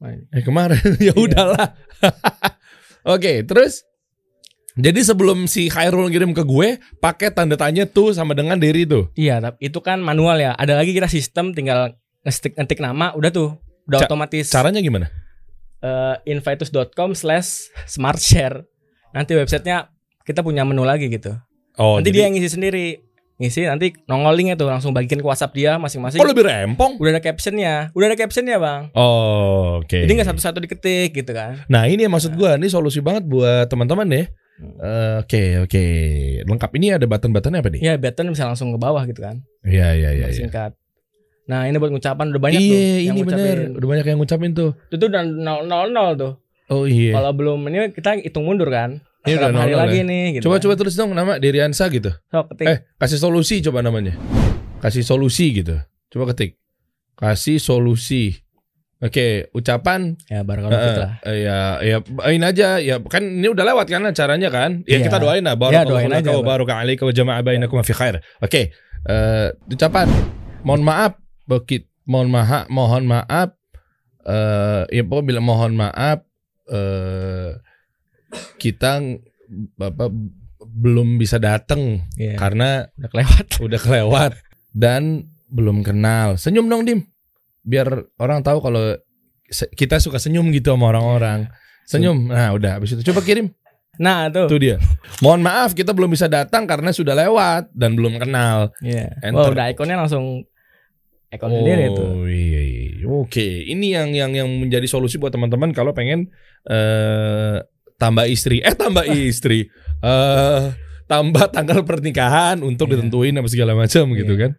Eh 0.03 0.41
kemarin 0.41 0.81
ya 0.97 1.09
Iya. 1.09 1.13
udahlah. 1.13 1.67
Oke, 3.07 3.41
terus 3.43 3.85
jadi 4.73 5.01
sebelum 5.01 5.45
si 5.45 5.67
Khairul 5.67 6.07
ngirim 6.07 6.31
ke 6.31 6.41
gue, 6.41 6.67
pakai 6.97 7.29
tanda 7.29 7.53
tanya 7.53 7.83
tuh 7.83 8.11
sama 8.11 8.31
dengan 8.31 8.55
Derry 8.55 8.85
tuh. 8.85 9.11
Iya, 9.13 9.37
tapi 9.39 9.67
itu 9.67 9.77
kan 9.77 9.99
manual 9.99 10.37
ya. 10.37 10.53
Ada 10.53 10.73
lagi 10.75 10.91
kita 10.91 11.05
sistem 11.05 11.51
tinggal 11.51 11.93
ngetik 12.21 12.55
ngetik 12.55 12.79
nama 12.79 13.11
udah 13.11 13.29
tuh. 13.29 13.49
Udah 13.85 13.99
Ca- 13.99 14.07
otomatis. 14.07 14.47
Caranya 14.47 14.79
gimana? 14.79 15.09
eh, 15.81 16.15
invitus.com 16.27 17.11
slash 17.11 17.67
smart 17.85 18.17
share. 18.17 18.63
Nanti 19.11 19.33
websitenya 19.33 19.89
kita 20.23 20.39
punya 20.39 20.61
menu 20.61 20.85
lagi 20.85 21.09
gitu. 21.09 21.33
Oh, 21.75 21.97
nanti 21.97 22.09
jadi- 22.09 22.15
dia 22.15 22.23
yang 22.25 22.33
ngisi 22.33 22.49
sendiri. 22.51 22.85
Ngisi 23.41 23.65
nanti 23.65 23.89
nongol 24.05 24.37
linknya 24.37 24.53
tuh 24.53 24.69
langsung 24.69 24.93
bagiin 24.93 25.17
ke 25.17 25.25
WhatsApp 25.25 25.57
dia 25.57 25.81
masing-masing. 25.81 26.21
Oh, 26.21 26.29
lebih 26.29 26.45
rempong. 26.45 27.01
Udah 27.01 27.17
ada 27.17 27.21
captionnya, 27.25 27.89
udah 27.97 28.05
ada 28.13 28.17
captionnya 28.21 28.61
bang. 28.61 28.93
Oh, 28.93 29.81
oke. 29.81 29.97
Jadi 29.97 30.11
nggak 30.13 30.29
satu-satu 30.29 30.61
diketik 30.61 31.17
gitu 31.17 31.33
kan? 31.33 31.65
Nah, 31.65 31.89
ini 31.89 32.05
yang 32.05 32.13
maksud 32.13 32.37
gue, 32.37 32.51
ini 32.61 32.69
solusi 32.69 33.01
banget 33.01 33.25
buat 33.25 33.65
teman-teman 33.65 34.05
deh. 34.05 34.25
Eh, 34.61 35.15
Oke 35.25 35.57
oke 35.57 35.83
lengkap 36.45 36.71
ini 36.77 36.93
ada 36.93 37.09
button-buttonnya 37.09 37.65
apa 37.65 37.69
nih? 37.73 37.81
Ya 37.81 37.93
button 37.97 38.29
bisa 38.29 38.45
langsung 38.45 38.69
ke 38.69 38.77
bawah 38.77 39.01
gitu 39.09 39.25
kan. 39.25 39.41
Iya 39.65 39.97
iya 39.97 40.09
iya. 40.13 40.27
iya. 40.29 40.37
Singkat. 40.37 40.77
Nah 41.49 41.65
ini 41.65 41.81
buat 41.81 41.89
ngucapan 41.89 42.29
udah 42.29 42.41
banyak 42.41 42.61
tuh. 42.61 42.77
Iya 42.77 43.09
ini 43.09 43.19
bener 43.25 43.57
ngucapin. 43.57 43.77
udah 43.81 43.87
banyak 43.89 44.05
yang 44.05 44.17
ngucapin 44.21 44.51
tuh. 44.53 44.71
Itu 44.93 44.95
tuh 45.01 45.07
udah 45.09 45.23
nol 45.25 45.65
nol 45.65 45.87
nol 45.89 46.09
tuh. 46.13 46.33
Oh 46.69 46.85
iya. 46.85 47.17
Kalau 47.17 47.33
belum 47.33 47.59
ini 47.73 47.89
kita 47.89 48.21
hitung 48.21 48.45
mundur 48.45 48.69
kan. 48.69 49.01
Ini 49.21 49.37
udah 49.37 49.49
nol-nol 49.49 49.77
lagi 49.77 49.99
ya. 49.99 50.03
nih 50.03 50.23
gitu. 50.33 50.43
Coba 50.45 50.55
kan. 50.57 50.63
coba 50.65 50.73
tulis 50.75 50.95
dong 50.95 51.11
nama 51.11 51.33
Deriansa 51.37 51.85
gitu. 51.87 52.09
So, 52.27 52.45
ketik. 52.49 52.65
Eh 52.65 52.77
kasih 52.97 53.19
solusi 53.19 53.61
coba 53.61 53.79
namanya. 53.79 54.17
Kasih 54.79 55.01
solusi 55.01 55.53
gitu. 55.53 55.77
Coba 56.09 56.33
ketik. 56.33 56.57
Kasih 57.13 57.57
solusi. 57.57 58.33
Oke 58.97 59.49
ucapan 59.51 60.13
Ya 60.29 60.45
fiik 60.45 60.61
lah. 60.95 61.11
eh, 61.25 61.37
ya 61.41 61.57
ya 61.81 61.97
ini 62.29 62.45
aja 62.45 62.77
ya 62.77 63.01
kan 63.01 63.25
ini 63.25 63.49
udah 63.49 63.65
lewat 63.65 63.89
kan 63.89 64.05
acaranya 64.05 64.49
kan 64.49 64.85
ya 64.85 65.01
Iya. 65.01 65.09
kita 65.09 65.17
doain 65.17 65.41
lah 65.41 65.57
Ya, 65.73 65.81
doain 65.81 66.05
barakallahu 66.05 66.13
aja, 66.13 66.21
laka 66.21 66.29
wa 66.29 66.37
Bang. 66.37 66.49
baraka 66.53 66.73
alaika 66.77 67.03
wa 67.09 67.13
jama'a 67.13 67.41
bainakum 67.41 67.81
fi 67.81 67.97
khair 67.97 68.21
oke 68.37 68.61
eh 69.09 69.47
ucapan 69.67 70.05
mohon 70.61 70.85
maaf 70.85 71.17
Bukit 71.49 71.89
mohon 72.05 72.29
maaf 72.29 72.69
mohon 72.69 73.09
maaf 73.09 73.57
eh 74.21 74.81
ya 74.93 75.01
pokoknya 75.01 75.25
bilang 75.25 75.45
mohon 75.49 75.73
maaf 75.73 76.21
eh 76.69 77.57
kita 78.57 79.01
bapak 79.75 80.09
belum 80.61 81.17
bisa 81.17 81.35
datang 81.35 82.05
Iya. 82.15 82.37
karena 82.39 82.87
Udah 82.97 83.09
kelewat. 83.11 83.45
udah 83.67 83.79
kelewat 83.79 84.31
dan 84.71 85.27
belum 85.51 85.83
kenal. 85.83 86.39
Senyum 86.39 86.71
dong 86.71 86.87
Dim. 86.87 87.03
Biar 87.61 87.87
orang 88.17 88.41
tahu 88.41 88.63
kalau 88.63 88.95
kita 89.75 89.99
suka 89.99 90.15
senyum 90.17 90.47
gitu 90.55 90.71
sama 90.71 90.89
orang-orang. 90.95 91.51
Senyum. 91.83 92.31
Nah, 92.31 92.55
udah 92.55 92.79
habis 92.79 92.95
itu 92.95 93.03
coba 93.11 93.19
kirim. 93.19 93.51
Nah 93.99 94.31
tuh. 94.31 94.47
Itu 94.47 94.57
dia. 94.57 94.79
Mohon 95.19 95.41
maaf 95.51 95.75
kita 95.75 95.91
belum 95.91 96.15
bisa 96.15 96.31
datang 96.31 96.63
karena 96.63 96.95
sudah 96.95 97.11
lewat 97.11 97.67
dan 97.75 97.99
belum 97.99 98.15
kenal. 98.15 98.71
Iya. 98.79 99.11
Enter. 99.19 99.35
Wah 99.35 99.51
udah 99.51 99.65
ikonnya 99.75 99.99
langsung 99.99 100.47
ikon 101.27 101.51
sendiri 101.51 101.91
tuh. 101.91 102.07
Oh 102.23 102.27
iya, 102.31 102.61
iya. 102.63 103.05
Oke, 103.11 103.43
ini 103.67 103.91
yang 103.91 104.15
yang 104.15 104.31
yang 104.31 104.47
menjadi 104.47 104.87
solusi 104.87 105.19
buat 105.19 105.35
teman-teman 105.35 105.75
kalau 105.75 105.91
pengen 105.91 106.31
eh 106.63 107.59
tambah 108.01 108.25
istri. 108.25 108.65
Eh 108.65 108.73
tambah 108.73 109.05
istri. 109.29 109.69
Eh 110.01 110.61
tambah 111.05 111.45
tanggal 111.53 111.85
pernikahan 111.85 112.65
untuk 112.65 112.89
Iya. 112.89 112.97
ditentuin 112.97 113.37
apa 113.37 113.45
segala 113.45 113.77
macam 113.77 114.09
gitu 114.17 114.33
Iya. 114.33 114.41
kan. 114.41 114.51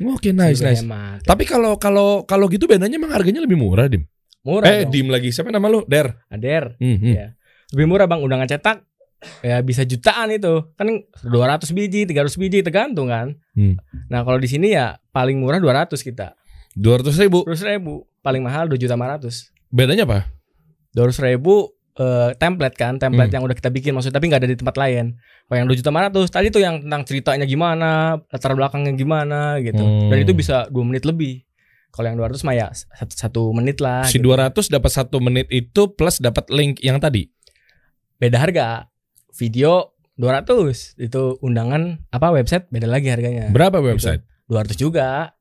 Oke, 0.00 0.32
nice 0.32 0.58
Juga 0.58 0.72
nice. 0.72 0.82
Tapi 1.22 1.44
kalau 1.44 1.76
kalau 1.76 2.24
kalau 2.24 2.48
gitu 2.48 2.64
bedanya 2.64 2.96
emang 2.96 3.12
harganya 3.12 3.44
lebih 3.44 3.54
murah, 3.54 3.84
Dim. 3.86 4.08
Murah 4.42 4.64
eh, 4.66 4.88
dong. 4.88 4.90
Dim 4.90 5.06
lagi. 5.12 5.28
Siapa 5.28 5.52
nama 5.52 5.68
lu? 5.68 5.84
Der. 5.84 6.16
Ader. 6.26 6.80
Hmm, 6.80 6.96
hmm. 6.96 7.04
Iya. 7.06 7.26
Lebih 7.70 7.86
murah 7.86 8.08
bang 8.08 8.18
undangan 8.18 8.48
cetak 8.48 8.78
ya 9.44 9.60
bisa 9.60 9.84
jutaan 9.84 10.32
itu 10.32 10.72
kan 10.74 10.88
200 11.20 11.76
biji 11.76 12.08
300 12.08 12.40
biji 12.40 12.64
tergantung 12.64 13.12
kan 13.12 13.36
Hmm. 13.52 13.76
nah 14.08 14.24
kalau 14.24 14.40
di 14.40 14.48
sini 14.48 14.72
ya 14.72 14.96
paling 15.12 15.36
murah 15.36 15.60
200 15.60 15.92
kita 16.00 16.32
200 16.72 17.20
ribu. 17.20 17.44
200 17.44 17.76
ribu 17.76 18.08
paling 18.24 18.40
mahal 18.40 18.64
2 18.64 18.80
juta 18.80 18.96
500 18.96 19.52
Bedanya 19.68 20.08
apa? 20.08 20.24
200 20.96 21.20
ribu 21.28 21.68
eh, 22.00 22.30
template 22.34 22.74
kan 22.74 22.96
template 22.96 23.28
Hmm. 23.28 23.36
yang 23.36 23.44
udah 23.44 23.52
kita 23.52 23.68
bikin 23.68 23.92
maksudnya 23.92 24.16
tapi 24.16 24.26
nggak 24.26 24.40
ada 24.40 24.48
di 24.48 24.56
tempat 24.56 24.74
lain 24.74 25.04
kalau 25.44 25.56
yang 25.56 25.66
2 25.66 25.76
juta 25.76 25.90
500 25.90 26.26
tadi 26.30 26.48
tuh 26.48 26.58
yang 26.58 26.80
tentang 26.80 27.02
ceritanya 27.04 27.44
gimana 27.44 27.90
latar 28.24 28.52
belakangnya 28.52 28.92
gimana 28.94 29.40
gitu 29.58 29.78
Hmm. 29.78 30.08
dan 30.08 30.18
itu 30.18 30.32
bisa 30.32 30.64
2 30.66 30.80
menit 30.82 31.04
lebih 31.04 31.44
kalau 31.90 32.06
yang 32.06 32.16
200 32.16 32.40
mah 32.40 32.54
ya 32.54 32.66
satu, 32.70 33.12
satu 33.12 33.42
menit 33.50 33.78
lah 33.78 34.06
Si 34.06 34.16
gitu. 34.16 34.30
200 34.30 34.70
dapat 34.70 34.90
satu 34.90 35.18
menit 35.18 35.50
itu 35.50 35.90
plus 35.90 36.18
dapat 36.18 36.48
link 36.48 36.80
yang 36.80 36.96
tadi. 36.96 37.28
beda 38.16 38.36
harga 38.38 38.86
video 39.32 39.92
200 40.14 40.46
itu 40.98 41.22
undangan 41.40 42.04
apa 42.08 42.28
website 42.30 42.68
beda 42.68 42.84
lagi 42.84 43.08
harganya 43.08 43.48
Berapa 43.48 43.80
website? 43.80 44.20
200 44.46 44.76
juga 44.76 45.32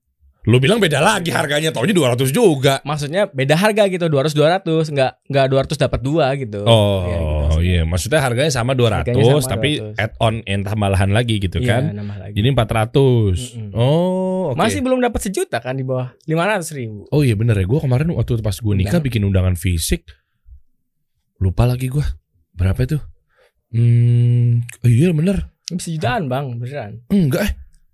Lu 0.41 0.55
bilang 0.57 0.79
beda 0.79 0.97
lagi 0.97 1.29
harganya, 1.29 1.67
taunya 1.69 1.91
200 1.91 2.31
juga. 2.31 2.79
maksudnya 2.81 3.27
beda 3.27 3.53
harga 3.53 3.83
gitu 3.85 4.07
200 4.07 4.31
200 4.31 4.87
nggak 4.87 5.11
nggak 5.27 5.45
200 5.51 5.75
dapat 5.77 5.99
dua 5.99 6.31
gitu 6.33 6.63
Oh 6.63 7.03
Iya, 7.03 7.11
gitu 7.11 7.19
iya, 7.19 7.35
maksudnya. 7.43 7.81
maksudnya 7.85 8.19
harganya 8.21 8.51
sama 8.51 8.71
200 8.71 9.03
Harganya 9.03 9.23
sama 9.35 9.51
tapi 9.51 9.69
200. 9.77 9.99
add 9.99 10.13
on 10.17 10.35
yang 10.43 10.61
tambahan 10.63 11.09
lagi 11.09 11.35
gitu 11.37 11.57
Iya, 11.57 11.67
kan. 11.69 11.83
lagi. 11.91 12.33
Jadi 12.33 12.47
400. 12.47 13.35
Mm-mm. 13.51 13.71
Oh, 13.73 14.49
oke. 14.49 14.57
masih 14.57 14.79
belum 14.79 14.99
dapat 15.01 15.19
sejuta 15.21 15.59
kan 15.59 15.73
di 15.73 15.83
bawah 15.83 16.15
500 16.23 16.71
ribu 16.73 17.03
Oh 17.09 17.19
iya 17.19 17.35
bener 17.35 17.53
ya, 17.53 17.65
gue 17.65 17.79
kemarin 17.79 18.07
waktu 18.09 18.39
pas 18.39 18.55
gue 18.55 18.73
nikah 18.73 18.95
Undangan. 18.95 19.05
bikin 19.05 19.21
undangan 19.23 19.55
fisik, 19.55 20.07
lupa 21.37 21.63
lagi 21.65 21.87
gue 21.87 22.05
berapa 22.51 22.79
itu? 22.79 22.97
Hmm, 23.69 24.65
oh 24.77 24.89
iya 24.89 25.11
bener, 25.11 25.45
bisa 25.69 25.87
jutaan 25.89 26.25
bang 26.25 26.57
beneran 26.57 27.05
enggak 27.07 27.43
eh, 27.43 27.51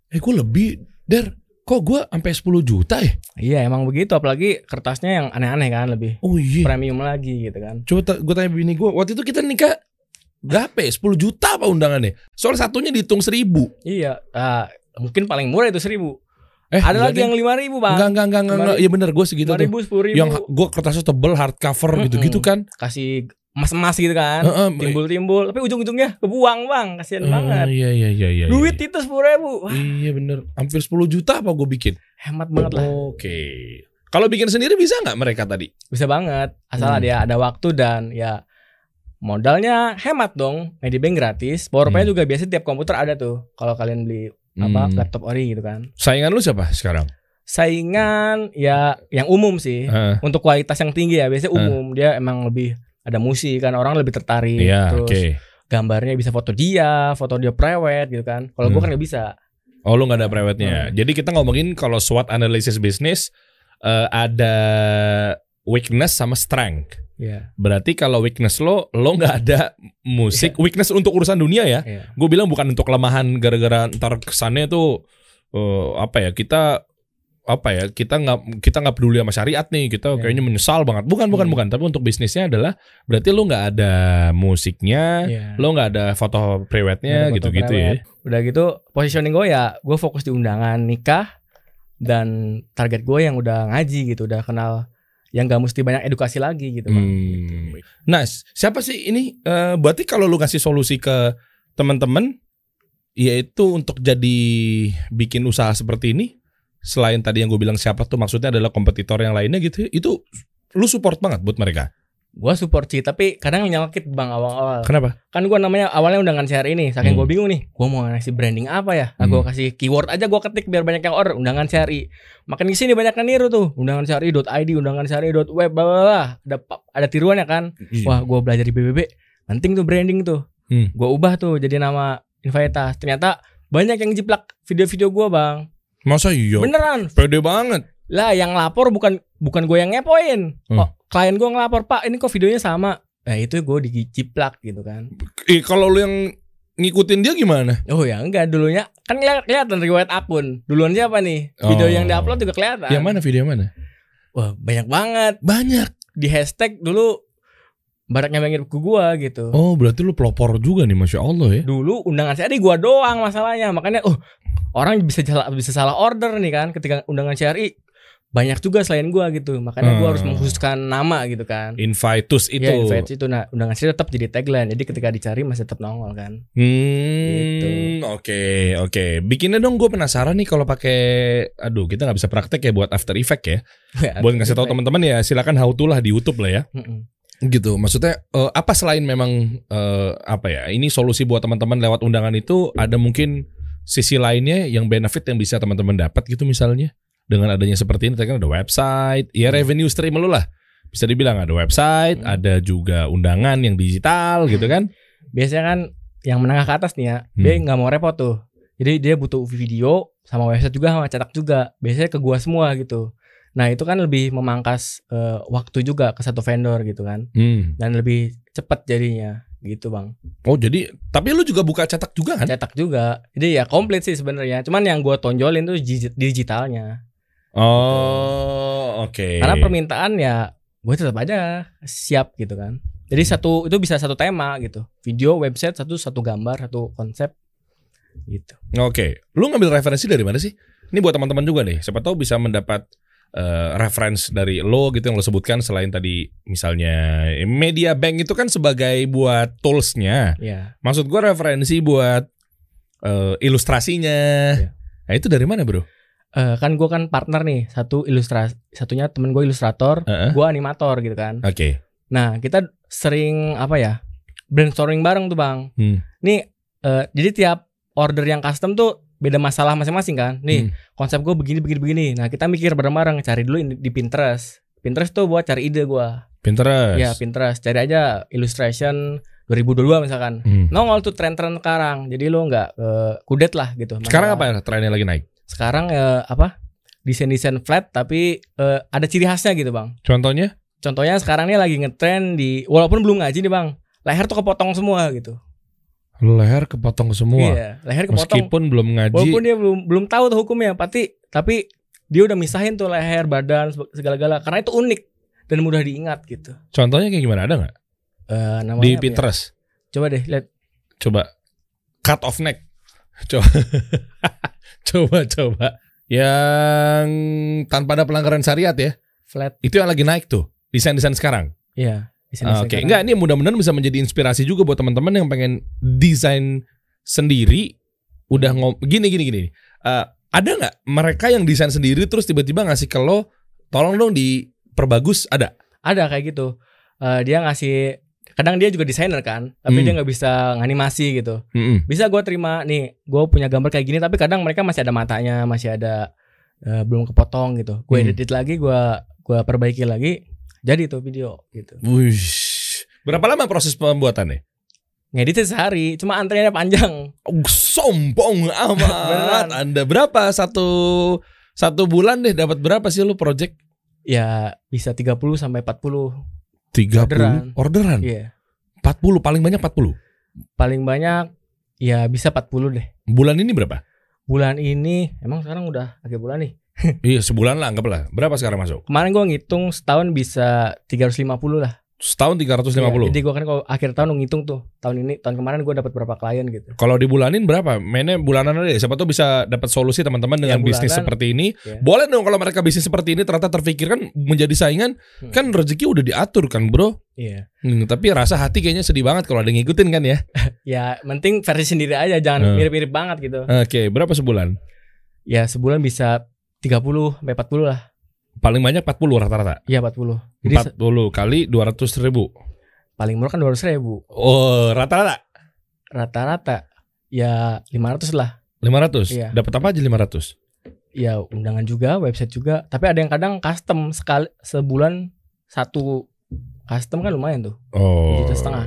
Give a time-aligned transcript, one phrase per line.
[0.07, 0.67] eh gue lebih,
[1.03, 3.11] der, kok gue sampai 10 juta ya?
[3.35, 7.81] iya emang begitu apalagi kertasnya yang aneh-aneh kan lebih Oh iya, premium lagi gitu kan
[7.81, 9.73] coba gue tanya bini gue, waktu itu kita nikah
[10.39, 10.91] berapa ya?
[10.93, 12.13] 10 juta apa undangannya?
[12.31, 13.73] Soal satunya dihitung seribu.
[13.81, 16.21] iya ah, mungkin paling murah itu seribu
[16.65, 19.47] Eh, ada lagi yang lima ribu bang enggak enggak enggak enggak, iya bener gue segitu
[19.47, 19.63] lima tuh.
[19.63, 22.65] ribu sepuluh ribu Yang gue kertasnya tebel hardcover gitu-gitu kan.
[22.73, 24.43] kasih emas-emas gitu kan
[24.75, 28.45] timbul-timbul tapi ujung-ujungnya kebuang bang kasihan eh, banget Iya iya iya iya.
[28.45, 28.85] duit iya.
[28.85, 31.93] itu sepuluh ribu Wah, Iya bener, hampir 10 juta apa gue bikin?
[32.17, 33.39] hemat banget lah Oke.
[34.05, 35.71] Kalau bikin sendiri bisa nggak mereka tadi?
[35.85, 36.99] bisa banget asal Hmm.
[36.99, 38.43] dia ada waktu dan ya
[39.17, 42.11] modalnya hemat dong Medibank gratis powerbank Hmm.
[42.11, 44.95] juga biasa tiap komputer ada tuh kalau kalian beli apa Hmm.
[44.95, 47.07] laptop ori gitu kan Saingan lu siapa sekarang?
[47.45, 50.17] saingan ya yang umum sih Heeh.
[50.19, 52.73] untuk kualitas yang tinggi ya biasanya umum dia emang lebih
[53.05, 55.21] ada musik kan orang lebih tertarik Iya, terus oke.
[55.65, 58.81] gambarnya bisa foto dia foto dia prewed gitu kan kalau Hmm.
[58.81, 59.23] kan nggak bisa
[59.85, 60.89] Oh lu nggak ada private-nya.
[60.89, 63.29] Jadi kita ngomongin kalau SWOT analysis bisnis
[63.79, 64.55] eh, ada
[65.61, 66.97] weakness sama strength.
[67.15, 67.53] Iya.
[67.53, 70.57] Berarti kalau weakness lo, lo nggak ada musik.
[70.57, 71.85] Weakness untuk urusan dunia ya.
[71.85, 72.01] Iya.
[72.13, 75.05] Gue bilang bukan untuk kelemahan gara-gara ntar kesannya tuh
[75.53, 76.81] eh, apa ya kita
[77.45, 80.21] apa ya kita nggak kita nggak peduli sama syariat nih kita Iya.
[80.21, 81.53] kayaknya menyesal banget bukan bukan Hmm.
[81.53, 82.73] bukan tapi untuk bisnisnya adalah
[83.05, 83.93] berarti lo nggak ada
[84.33, 85.45] musiknya Iya.
[85.55, 88.01] lo nggak ada foto prewednya gitu gitu ya.
[88.25, 91.37] Udah gitu positioning gue ya gue fokus di undangan nikah
[91.95, 92.27] dan
[92.73, 94.89] target gue yang udah ngaji gitu udah kenal
[95.29, 97.03] yang gak mesti banyak edukasi lagi gitu Bang.
[97.03, 97.75] Hmm.
[98.07, 98.23] Nah,
[98.55, 99.35] siapa sih ini?
[99.37, 101.35] Eh, berarti kalau lu kasih solusi ke
[101.75, 102.39] teman-teman,
[103.13, 104.39] yaitu untuk jadi
[105.11, 106.39] bikin usaha seperti ini,
[106.85, 110.21] selain tadi yang gue bilang siapa tuh maksudnya adalah kompetitor yang lainnya gitu, itu
[110.71, 111.89] lu support banget buat mereka.
[112.31, 115.23] Gue support sih tapi kadang nyelkit bang awal-awal Kenapa?
[115.31, 117.23] kan gue namanya awalnya undangan share ini saking Hmm.
[117.23, 119.47] gue bingung nih gue mau ngasih branding apa ya nah gue Hmm.
[119.47, 122.11] kasih keyword aja gue ketik biar banyak yang order undangan syari
[122.43, 124.43] makin di sini banyak yang niru tuh undangan syari.id
[124.75, 126.57] undangan syari.web bla bla bla ada
[126.91, 127.71] ada tiruannya kan
[128.03, 128.99] wah gue belajar di BBB
[129.47, 130.91] penting tuh branding tuh Hmm.
[130.91, 135.71] gue ubah tuh jadi nama Invaitas ternyata banyak yang jiplak video-video gue bang
[136.05, 136.61] Masa iya?
[136.61, 137.89] beneran Pede banget.
[138.05, 140.77] lah yang lapor bukan bukan gue yang ngepoin Hmm.
[140.77, 145.09] oh klien gue ngelapor pak ini kok videonya sama Nah itu gue dijiplak gitu kan.
[145.43, 146.15] Eh, kalau lu yang
[146.75, 147.81] ngikutin dia gimana?
[147.87, 150.61] Oh ya enggak dulunya kan keli- kelihatan riwayat akun.
[150.63, 151.57] Duluan siapa nih?
[151.57, 151.89] Video Oh.
[151.89, 152.85] yang diupload juga kelihatan.
[152.87, 153.65] Yang mana video yang mana?
[154.31, 155.33] Wah banyak banget.
[155.41, 155.89] Banyak.
[156.13, 157.17] Di hashtag dulu
[158.05, 159.49] baraknya mirip ke gua gitu.
[159.49, 161.63] Oh, berarti lu pelopor juga nih, masya Allah ya.
[161.65, 163.73] Dulu undangan CRI gua doang masalahnya.
[163.73, 164.13] Makanya oh
[164.71, 167.79] orang bisa salah bisa salah order nih kan ketika undangan CRI
[168.27, 169.55] banyak juga selain gua gitu.
[169.63, 170.11] Makanya gua Hmm.
[170.11, 171.79] harus mengkhususkan nama gitu kan.
[171.79, 172.67] Invitus itu.
[172.67, 174.67] Iya, invite itu nah undangan CRI tetap jadi tagline.
[174.67, 176.43] Jadi ketika dicari masih tetap nongol kan.
[176.51, 177.67] Gitu.
[178.03, 178.41] Hmm, oke,
[178.83, 179.05] oke.
[179.23, 180.97] Bikinnya dong, gue penasaran nih kalau pakai,
[181.55, 183.57] aduh, kita nggak bisa praktek ya buat After Effect ya.
[184.23, 186.61] buat ngasih tahu teman-teman ya, silakan how to lah di YouTube lah ya.
[187.39, 187.75] Gitu.
[187.75, 189.31] Maksudnya eh, apa selain memang
[189.63, 190.67] eh, apa ya?
[190.67, 193.47] Ini solusi buat teman-teman lewat undangan itu ada mungkin
[193.85, 196.91] sisi lainnya yang benefit yang bisa teman-teman dapat gitu misalnya
[197.25, 198.17] dengan adanya seperti ini.
[198.17, 200.43] Kan ada website, ya revenue stream lu lah.
[200.89, 202.33] Bisa dibilang ada website, Hmm.
[202.35, 204.89] ada juga undangan yang digital gitu kan.
[205.29, 205.79] biasanya kan
[206.23, 207.67] yang menengah ke atas nih ya dia Hmm.
[207.67, 208.35] nggak mau repot tuh
[208.79, 213.11] jadi dia butuh video sama website juga sama cetak juga biasanya ke gua semua gitu
[213.55, 217.73] nah itu kan lebih memangkas eh, waktu juga ke satu vendor gitu kan Hmm.
[217.75, 220.13] dan lebih cepat jadinya gitu bang
[220.43, 222.45] Oh jadi, tapi lu juga buka cetak juga kan?
[222.45, 227.01] cetak juga jadi ya komplit sih sebenarnya cuman yang gua tonjolin tuh digi- digitalnya
[227.55, 229.39] Oh, oke.
[229.39, 234.53] karena permintaan ya gue tetap aja siap gitu kan jadi satu itu bisa satu tema
[234.59, 237.33] gitu video website satu satu gambar satu konsep
[238.25, 240.51] gitu Oke, lu ngambil referensi dari mana sih?
[240.85, 241.79] Ini buat teman-teman juga nih.
[241.79, 242.87] Siapa tahu bisa mendapat
[243.35, 248.47] eh, reference dari lo gitu yang lo sebutkan selain tadi misalnya media bank itu kan
[248.47, 250.39] sebagai buat toolsnya.
[250.39, 252.23] ya Maksud gua referensi buat
[253.03, 254.19] eh, ilustrasinya.
[254.55, 254.69] Iya.
[255.05, 255.83] Nah itu dari mana bro?
[256.35, 260.35] Eh, kan gue kan partner nih satu ilustrasi satunya temen gue ilustrator Heeh.
[260.35, 261.79] gue animator gitu kan Oke.
[262.11, 263.93] nah kita sering apa ya
[264.51, 266.03] brainstorming bareng tuh bang Hmm.
[266.19, 266.43] nih
[266.83, 270.33] eh, jadi tiap order yang custom tuh beda masalah masing-masing kan.
[270.39, 270.71] Nih Hmm.
[270.93, 272.05] konsep gue begini begini begini.
[272.13, 274.59] Nah kita mikir bareng-bareng cari dulu di Pinterest.
[274.79, 276.07] Pinterest tuh buat cari ide gue
[276.39, 276.95] Pinterest.
[276.95, 277.59] ya Pinterest.
[277.59, 280.41] Cari aja illustration 2022 misalkan.
[280.41, 280.65] Hmm.
[280.69, 282.07] nongol tuh tren-tren sekarang.
[282.07, 283.97] Jadi lo nggak eh, kudet lah gitu.
[284.01, 285.23] Sekarang Masalah- apa trennya lagi naik?
[285.45, 286.57] sekarang eh, apa?
[287.01, 289.93] Desain-desain flat tapi eh, ada ciri khasnya gitu bang.
[290.01, 290.57] Contohnya?
[290.75, 293.67] contohnya sekarang ini lagi ngetren di walaupun belum ngaji nih bang.
[294.01, 295.33] Leher tuh kepotong semua gitu
[296.17, 297.43] Leher kepotong semua.
[297.45, 299.13] iya leher kepotong Meskipun belum ngaji.
[299.13, 301.67] walaupun dia belum belum tahu tuh hukumnya pasti tapi
[302.05, 305.01] dia udah misahin tuh leher badan segala-gala karena itu unik
[305.45, 307.43] dan mudah diingat gitu Contohnya kayak gimana?
[307.43, 307.73] Ada nggak?
[308.25, 308.97] Eh, namanya Di ya?
[308.97, 309.51] Pinterest.
[309.89, 310.45] coba deh lihat
[310.95, 311.21] Coba
[311.99, 312.63] cut off neck.
[313.31, 313.47] Coba.
[314.83, 315.67] coba coba.
[316.05, 317.07] Yang
[317.65, 318.95] tanpa ada pelanggaran syariat ya.
[319.23, 320.47] flat Itu yang lagi naik tuh.
[320.69, 321.51] Desain-desain sekarang.
[321.73, 322.83] iya Oke, sekarang.
[322.83, 326.67] enggak ini mudah-mudahan bisa menjadi inspirasi juga buat teman-teman yang pengen desain
[327.01, 327.79] sendiri.
[328.27, 329.41] Udah ngom gini gini gini.
[329.81, 333.29] Eh, ada nggak mereka yang desain sendiri terus tiba-tiba ngasih ke lo,
[333.67, 335.29] tolong dong diperbagus?
[335.29, 335.55] Ada.
[335.79, 336.57] ada kayak gitu
[336.95, 337.99] Eh, dia ngasih
[338.33, 339.83] kadang dia juga desainer kan tapi Hmm.
[339.83, 341.83] dia nggak bisa nganimasi gitu Mm-mm.
[341.85, 345.43] bisa gue terima nih gue punya gambar kayak gini tapi kadang mereka masih ada matanya
[345.43, 346.15] masih ada
[346.59, 348.09] eh, belum kepotong gitu gue Hmm.
[348.09, 348.79] edit lagi gue
[349.21, 350.23] gua perbaiki lagi
[350.65, 352.81] jadi tuh video gitu Wush.
[353.03, 354.41] Berapa lama proses pembuatannya?
[355.07, 359.47] ngeditnya sehari cuma antriannya panjang Oh, sombong amat.
[359.53, 360.67] Anda berapa satu
[361.53, 363.55] satu bulan deh dapat berapa sih lu project?
[364.01, 366.13] ya bisa 30 sampai 40
[366.69, 367.45] 30 Orderan.
[367.53, 367.99] orderan.
[368.01, 368.37] iya
[368.81, 369.97] 40 paling banyak 40.
[370.53, 371.33] paling banyak
[371.77, 373.81] ya bisa 40 deh Bulan ini berapa?
[374.25, 376.53] bulan ini emang sekarang udah akhir bulan nih
[377.03, 378.07] iya, sebulan lah anggaplah.
[378.09, 378.83] Berapa sekarang masuk?
[378.83, 381.23] kemarin gue ngitung setahun bisa 350
[381.57, 382.75] lah Setahun 350.
[382.75, 385.89] Iya, jadi gue kan kalau akhir tahun ngitung tuh tahun ini tahun kemarin gue dapat
[385.89, 387.79] berapa klien gitu Kalau dibulanin berapa?
[387.79, 388.75] Mainnya bulanan aja.
[388.77, 390.99] Siapa tuh bisa dapat solusi teman-teman dengan Ya, bisnis bulanan.
[391.01, 391.47] seperti ini.
[391.55, 391.79] Ya.
[391.79, 395.31] Boleh dong kalau mereka bisnis seperti ini ternyata terpikirkan menjadi saingan, Hmm.
[395.31, 396.99] kan rezeki udah diatur kan, Bro.
[397.15, 400.19] iya Hmm, tapi rasa hati kayaknya sedih banget kalau ada yang ngikutin kan ya.
[400.67, 404.59] ya penting versi sendiri aja jangan mirip-mirip banget gitu Oke, berapa sebulan?
[405.23, 406.27] ya sebulan bisa
[406.65, 407.79] 30 sampai 40 lah
[408.35, 409.63] Paling banyak 40 rata-rata.
[409.65, 412.33] iya 40 jadi se- 40 kali 200 ribu.
[412.95, 415.23] paling murah kan 200 ribu Oh, rata-rata
[415.87, 416.65] rata-rata
[417.07, 419.13] ya 500 lah 500.
[419.13, 419.29] Iya.
[419.31, 420.41] Dapat apa aja 500?
[420.91, 425.11] ya undangan juga website juga tapi ada yang kadang custom sekali sebulan
[425.45, 426.07] satu
[426.65, 428.23] custom kan lumayan tuh Oh.
[428.23, 428.63] juta setengah.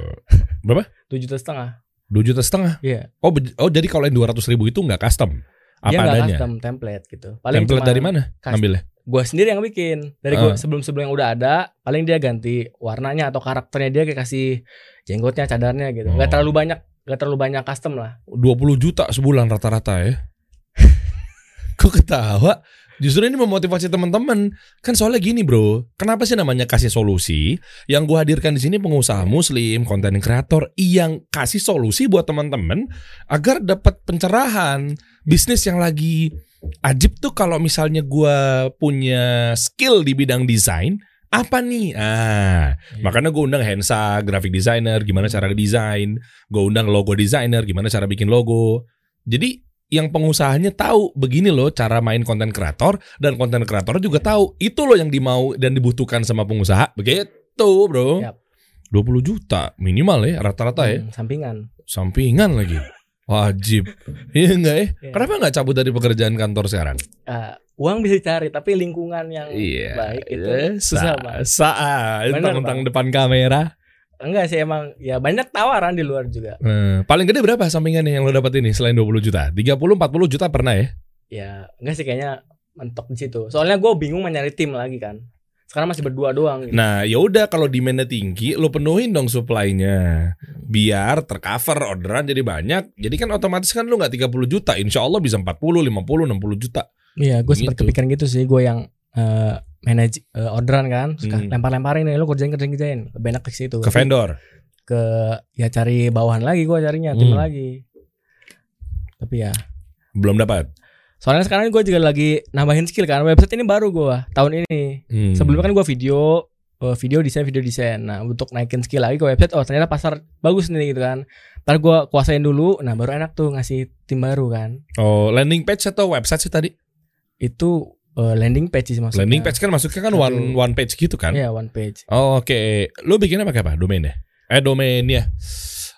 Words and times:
Berapa? 0.61 0.85
7 1.09 1.19
juta 1.19 1.35
setengah 1.35 1.81
2 2.07 2.21
juta 2.23 2.41
setengah. 2.41 2.77
iya 2.81 3.09
Oh, 3.19 3.33
oh 3.33 3.69
jadi 3.69 3.85
kalau 3.85 4.05
yang 4.05 4.15
200 4.15 4.45
ribu 4.47 4.65
itu 4.65 4.77
nggak 4.79 5.01
custom. 5.03 5.41
Apa 5.79 5.91
dia 5.91 5.99
nggak 6.01 6.17
custom 6.29 6.53
template 6.59 7.05
gitu. 7.07 7.31
Paling 7.39 7.63
Template 7.63 7.87
dari 7.87 8.01
mana? 8.01 8.21
custom. 8.37 8.57
Ambilnya. 8.57 8.83
Gue 9.03 9.23
sendiri 9.25 9.49
yang 9.49 9.61
bikin. 9.61 9.99
Dari 10.19 10.37
gue 10.37 10.53
Ah. 10.53 10.59
sebelum 10.59 10.81
sebelum 10.81 11.09
yang 11.09 11.15
udah 11.15 11.29
ada, 11.33 11.55
paling 11.81 12.05
dia 12.05 12.19
ganti 12.19 12.69
warnanya 12.77 13.29
atau 13.29 13.39
karakternya 13.39 13.89
dia 13.91 14.03
kayak 14.05 14.21
kasih 14.21 14.67
jenggotnya, 15.03 15.47
cadarnya 15.47 15.89
gitu. 15.91 16.11
Gak 16.11 16.29
Oh. 16.29 16.31
terlalu 16.31 16.53
banyak, 16.53 16.79
gak 17.03 17.17
terlalu 17.17 17.39
banyak 17.39 17.63
custom 17.63 17.97
lah. 17.97 18.21
20 18.27 18.77
juta 18.77 19.09
sebulan 19.09 19.49
rata-rata 19.49 19.97
ya. 19.99 20.29
Kok 21.79 21.93
ketawa? 21.95 22.61
Justru 22.99 23.27
ini 23.27 23.39
memotivasi 23.39 23.87
teman-teman. 23.87 24.51
Kan 24.83 24.95
soalnya 24.99 25.23
gini, 25.23 25.47
Bro. 25.47 25.87
Kenapa 25.95 26.27
sih 26.27 26.35
namanya 26.35 26.67
kasih 26.67 26.91
solusi? 26.91 27.59
Yang 27.87 28.03
gua 28.11 28.27
hadirkan 28.27 28.59
di 28.59 28.61
sini 28.63 28.77
pengusaha 28.83 29.23
muslim, 29.23 29.87
konten 29.87 30.19
kreator 30.19 30.75
yang 30.75 31.23
kasih 31.31 31.63
solusi 31.63 32.11
buat 32.11 32.27
teman-teman 32.27 32.91
agar 33.31 33.63
dapat 33.63 34.03
pencerahan. 34.03 34.99
Bisnis 35.23 35.63
yang 35.67 35.79
lagi 35.79 36.35
ajib 36.83 37.23
tuh 37.23 37.31
kalau 37.31 37.63
misalnya 37.63 38.03
gua 38.03 38.69
punya 38.77 39.55
skill 39.55 40.03
di 40.03 40.19
bidang 40.19 40.43
desain, 40.49 40.99
apa 41.29 41.61
nih? 41.61 41.93
Ah, 41.93 42.73
Makanya 43.05 43.29
gue 43.29 43.43
undang 43.45 43.61
Hensa, 43.61 44.25
graphic 44.25 44.49
designer, 44.49 45.05
gimana 45.05 45.29
cara 45.29 45.53
desain. 45.53 46.17
Gue 46.49 46.63
undang 46.65 46.89
logo 46.89 47.13
designer, 47.13 47.69
gimana 47.69 47.93
cara 47.93 48.09
bikin 48.09 48.33
logo. 48.33 48.89
Jadi 49.29 49.68
yang 49.89 50.09
pengusahanya 50.09 50.69
tahu 50.71 51.13
begini 51.13 51.49
loh 51.49 51.69
cara 51.69 51.99
main 51.99 52.21
konten 52.21 52.49
kreator 52.49 52.97
dan 53.17 53.35
konten 53.35 53.65
kreator 53.65 53.97
juga 53.99 54.21
tahu 54.21 54.53
itu 54.57 54.85
loh 54.85 54.95
yang 54.95 55.09
dimau 55.09 55.57
dan 55.57 55.73
dibutuhkan 55.73 56.23
sama 56.23 56.45
pengusaha. 56.45 56.93
Begitu, 56.95 57.71
Bro. 57.89 58.21
Yap. 58.21 58.37
20 58.89 59.21
juta 59.21 59.77
minimal 59.77 60.25
ya 60.25 60.41
rata-rata 60.41 60.89
ya. 60.89 61.01
Hmm, 61.01 61.13
sampingan. 61.13 61.57
Sampingan 61.85 62.57
lagi. 62.57 62.81
Wajib. 63.25 63.85
Iya 64.33 64.57
enggak 64.57 64.77
ya? 64.77 64.87
Iya. 64.99 65.11
Kenapa 65.13 65.33
nggak 65.37 65.55
cabut 65.55 65.75
dari 65.77 65.93
pekerjaan 65.93 66.33
kantor 66.33 66.65
sekarang? 66.65 66.97
Ah, 67.25 67.61
uang 67.77 68.01
bisa 68.01 68.17
dicari, 68.17 68.49
tapi 68.49 68.73
lingkungan 68.73 69.29
yang 69.29 69.53
Iya. 69.53 69.93
baik 69.93 70.25
itu 70.27 70.49
eh, 70.49 70.73
susah 70.81 71.13
sa- 71.13 71.21
banget. 71.21 71.45
Saat 71.45 72.25
tentang 72.33 72.65
Bang. 72.65 72.81
depan 72.83 73.07
kamera. 73.09 73.77
Enggak 74.19 74.51
sih 74.51 74.59
emang 74.59 74.99
ya 74.99 75.19
banyak 75.19 75.49
tawaran 75.49 75.95
di 75.95 76.03
luar 76.03 76.27
juga. 76.27 76.59
Eh, 76.59 77.07
paling 77.07 77.25
gede 77.25 77.39
berapa 77.39 77.65
sampingannya 77.65 78.19
yang 78.19 78.27
lo 78.27 78.35
dapat 78.35 78.59
ini 78.59 78.71
selain 78.71 78.95
20 78.95 79.23
juta? 79.23 79.49
30 79.49 79.79
40 79.79 79.99
juta 80.27 80.47
pernah 80.51 80.75
ya? 80.75 80.87
Ya 81.29 81.51
enggak 81.79 81.95
sih 81.95 82.05
kayaknya 82.05 82.43
mentok 82.75 83.07
di 83.09 83.17
situ. 83.17 83.47
Soalnya 83.47 83.79
gue 83.79 83.91
bingung 83.95 84.23
mau 84.23 84.31
nyari 84.31 84.51
tim 84.51 84.75
lagi 84.75 84.99
kan. 84.99 85.23
Sekarang 85.69 85.93
masih 85.93 86.01
berdua 86.01 86.33
doang. 86.33 86.65
Gitu. 86.65 86.73
Nah, 86.73 87.05
ya 87.05 87.21
udah 87.21 87.45
kalau 87.47 87.69
demandnya 87.69 88.09
tinggi, 88.09 88.57
lo 88.57 88.73
penuhin 88.73 89.13
dong 89.13 89.29
supply-nya. 89.29 90.33
Biar 90.65 91.29
tercover 91.29 91.85
orderan 91.85 92.25
jadi 92.25 92.41
banyak. 92.41 92.97
Jadi 92.97 93.15
kan 93.15 93.29
otomatis 93.31 93.69
kan 93.71 93.85
lo 93.85 94.01
nggak 94.01 94.17
30 94.17 94.49
juta, 94.49 94.81
insya 94.81 95.05
Allah 95.05 95.21
bisa 95.21 95.37
40, 95.37 95.85
50, 95.85 96.25
60 96.25 96.57
juta. 96.57 96.89
Iya, 97.21 97.45
gue 97.45 97.53
sempat 97.53 97.77
Gitu. 97.77 97.85
kepikiran 97.85 98.09
gitu 98.11 98.27
sih. 98.27 98.49
Gue 98.49 98.65
yang 98.65 98.89
eh, 99.13 99.55
manage 99.81 100.27
eh, 100.31 100.49
orderan 100.49 100.87
kan, 100.87 101.09
suka 101.15 101.39
Hmm. 101.39 101.51
lempar-lemparin 101.51 102.05
nih, 102.05 102.15
lo 102.15 102.25
kerjain 102.25 102.51
kerjain 102.51 102.71
kerjain. 102.71 103.01
Lebih 103.13 103.29
enak 103.31 103.43
ke 103.43 103.51
situ. 103.51 103.79
Ke 103.79 103.89
vendor. 103.89 104.37
Ke 104.83 105.01
ya 105.53 105.69
cari 105.69 106.09
bawahan 106.09 106.41
lagi 106.41 106.65
gue 106.65 106.79
carinya 106.79 107.13
tim 107.13 107.31
Hmm. 107.31 107.39
lagi. 107.39 107.85
Tapi 109.17 109.35
ya, 109.39 109.53
Belum 110.13 110.35
dapat. 110.35 110.71
soalnya 111.19 111.43
sekarang 111.43 111.69
gue 111.69 111.83
juga 111.83 111.99
lagi 112.01 112.39
nambahin 112.53 112.87
skill 112.87 113.03
kan. 113.03 113.23
Website 113.23 113.51
ini 113.53 113.65
baru 113.65 113.91
gue 113.91 114.17
tahun 114.33 114.63
ini. 114.63 114.83
Hmm. 115.05 115.35
Sebelumnya 115.35 115.67
kan 115.67 115.75
gue 115.75 115.87
video 115.89 116.47
eh, 116.79 116.95
video 116.95 117.19
desain 117.21 117.43
video 117.43 117.59
desain. 117.59 117.99
Nah 118.01 118.23
untuk 118.23 118.51
naikin 118.51 118.81
skill 118.81 119.03
lagi 119.03 119.19
ke 119.19 119.27
website, 119.27 119.51
oh 119.53 119.63
ternyata 119.63 119.87
pasar 119.87 120.23
bagus 120.39 120.71
nih 120.71 120.95
gitu 120.95 121.03
kan. 121.03 121.27
Ntar 121.63 121.77
gue 121.77 121.97
kuasain 122.07 122.39
dulu, 122.39 122.79
nah 122.79 122.95
baru 122.95 123.19
enak 123.19 123.35
tuh 123.35 123.51
ngasih 123.51 123.91
tim 124.07 124.19
baru 124.19 124.47
kan. 124.49 124.87
Oh, 124.95 125.29
landing 125.29 125.63
page 125.63 125.85
atau 125.85 126.07
website 126.09 126.39
sih 126.39 126.49
tadi? 126.49 126.71
Itu 127.37 127.98
eh, 128.19 128.35
landing 128.35 128.67
page 128.67 128.91
sih 128.91 128.99
maksudnya. 128.99 129.23
Landing 129.23 129.43
page 129.43 129.59
kan 129.59 129.71
maksudnya 129.71 130.01
kan 130.01 130.13
Satu. 130.13 130.21
one 130.21 130.37
one 130.53 130.73
page 130.75 130.93
gitu 130.95 131.15
kan? 131.15 131.33
Iya 131.33 131.49
one 131.49 131.71
page. 131.71 132.03
Oh, 132.09 132.37
Oke, 132.37 132.91
lo 133.03 133.17
bikinnya 133.17 133.43
pakai 133.43 133.63
apa? 133.63 133.73
Domainnya? 133.75 134.19
Eh 134.47 134.59
domainnya. 134.59 135.31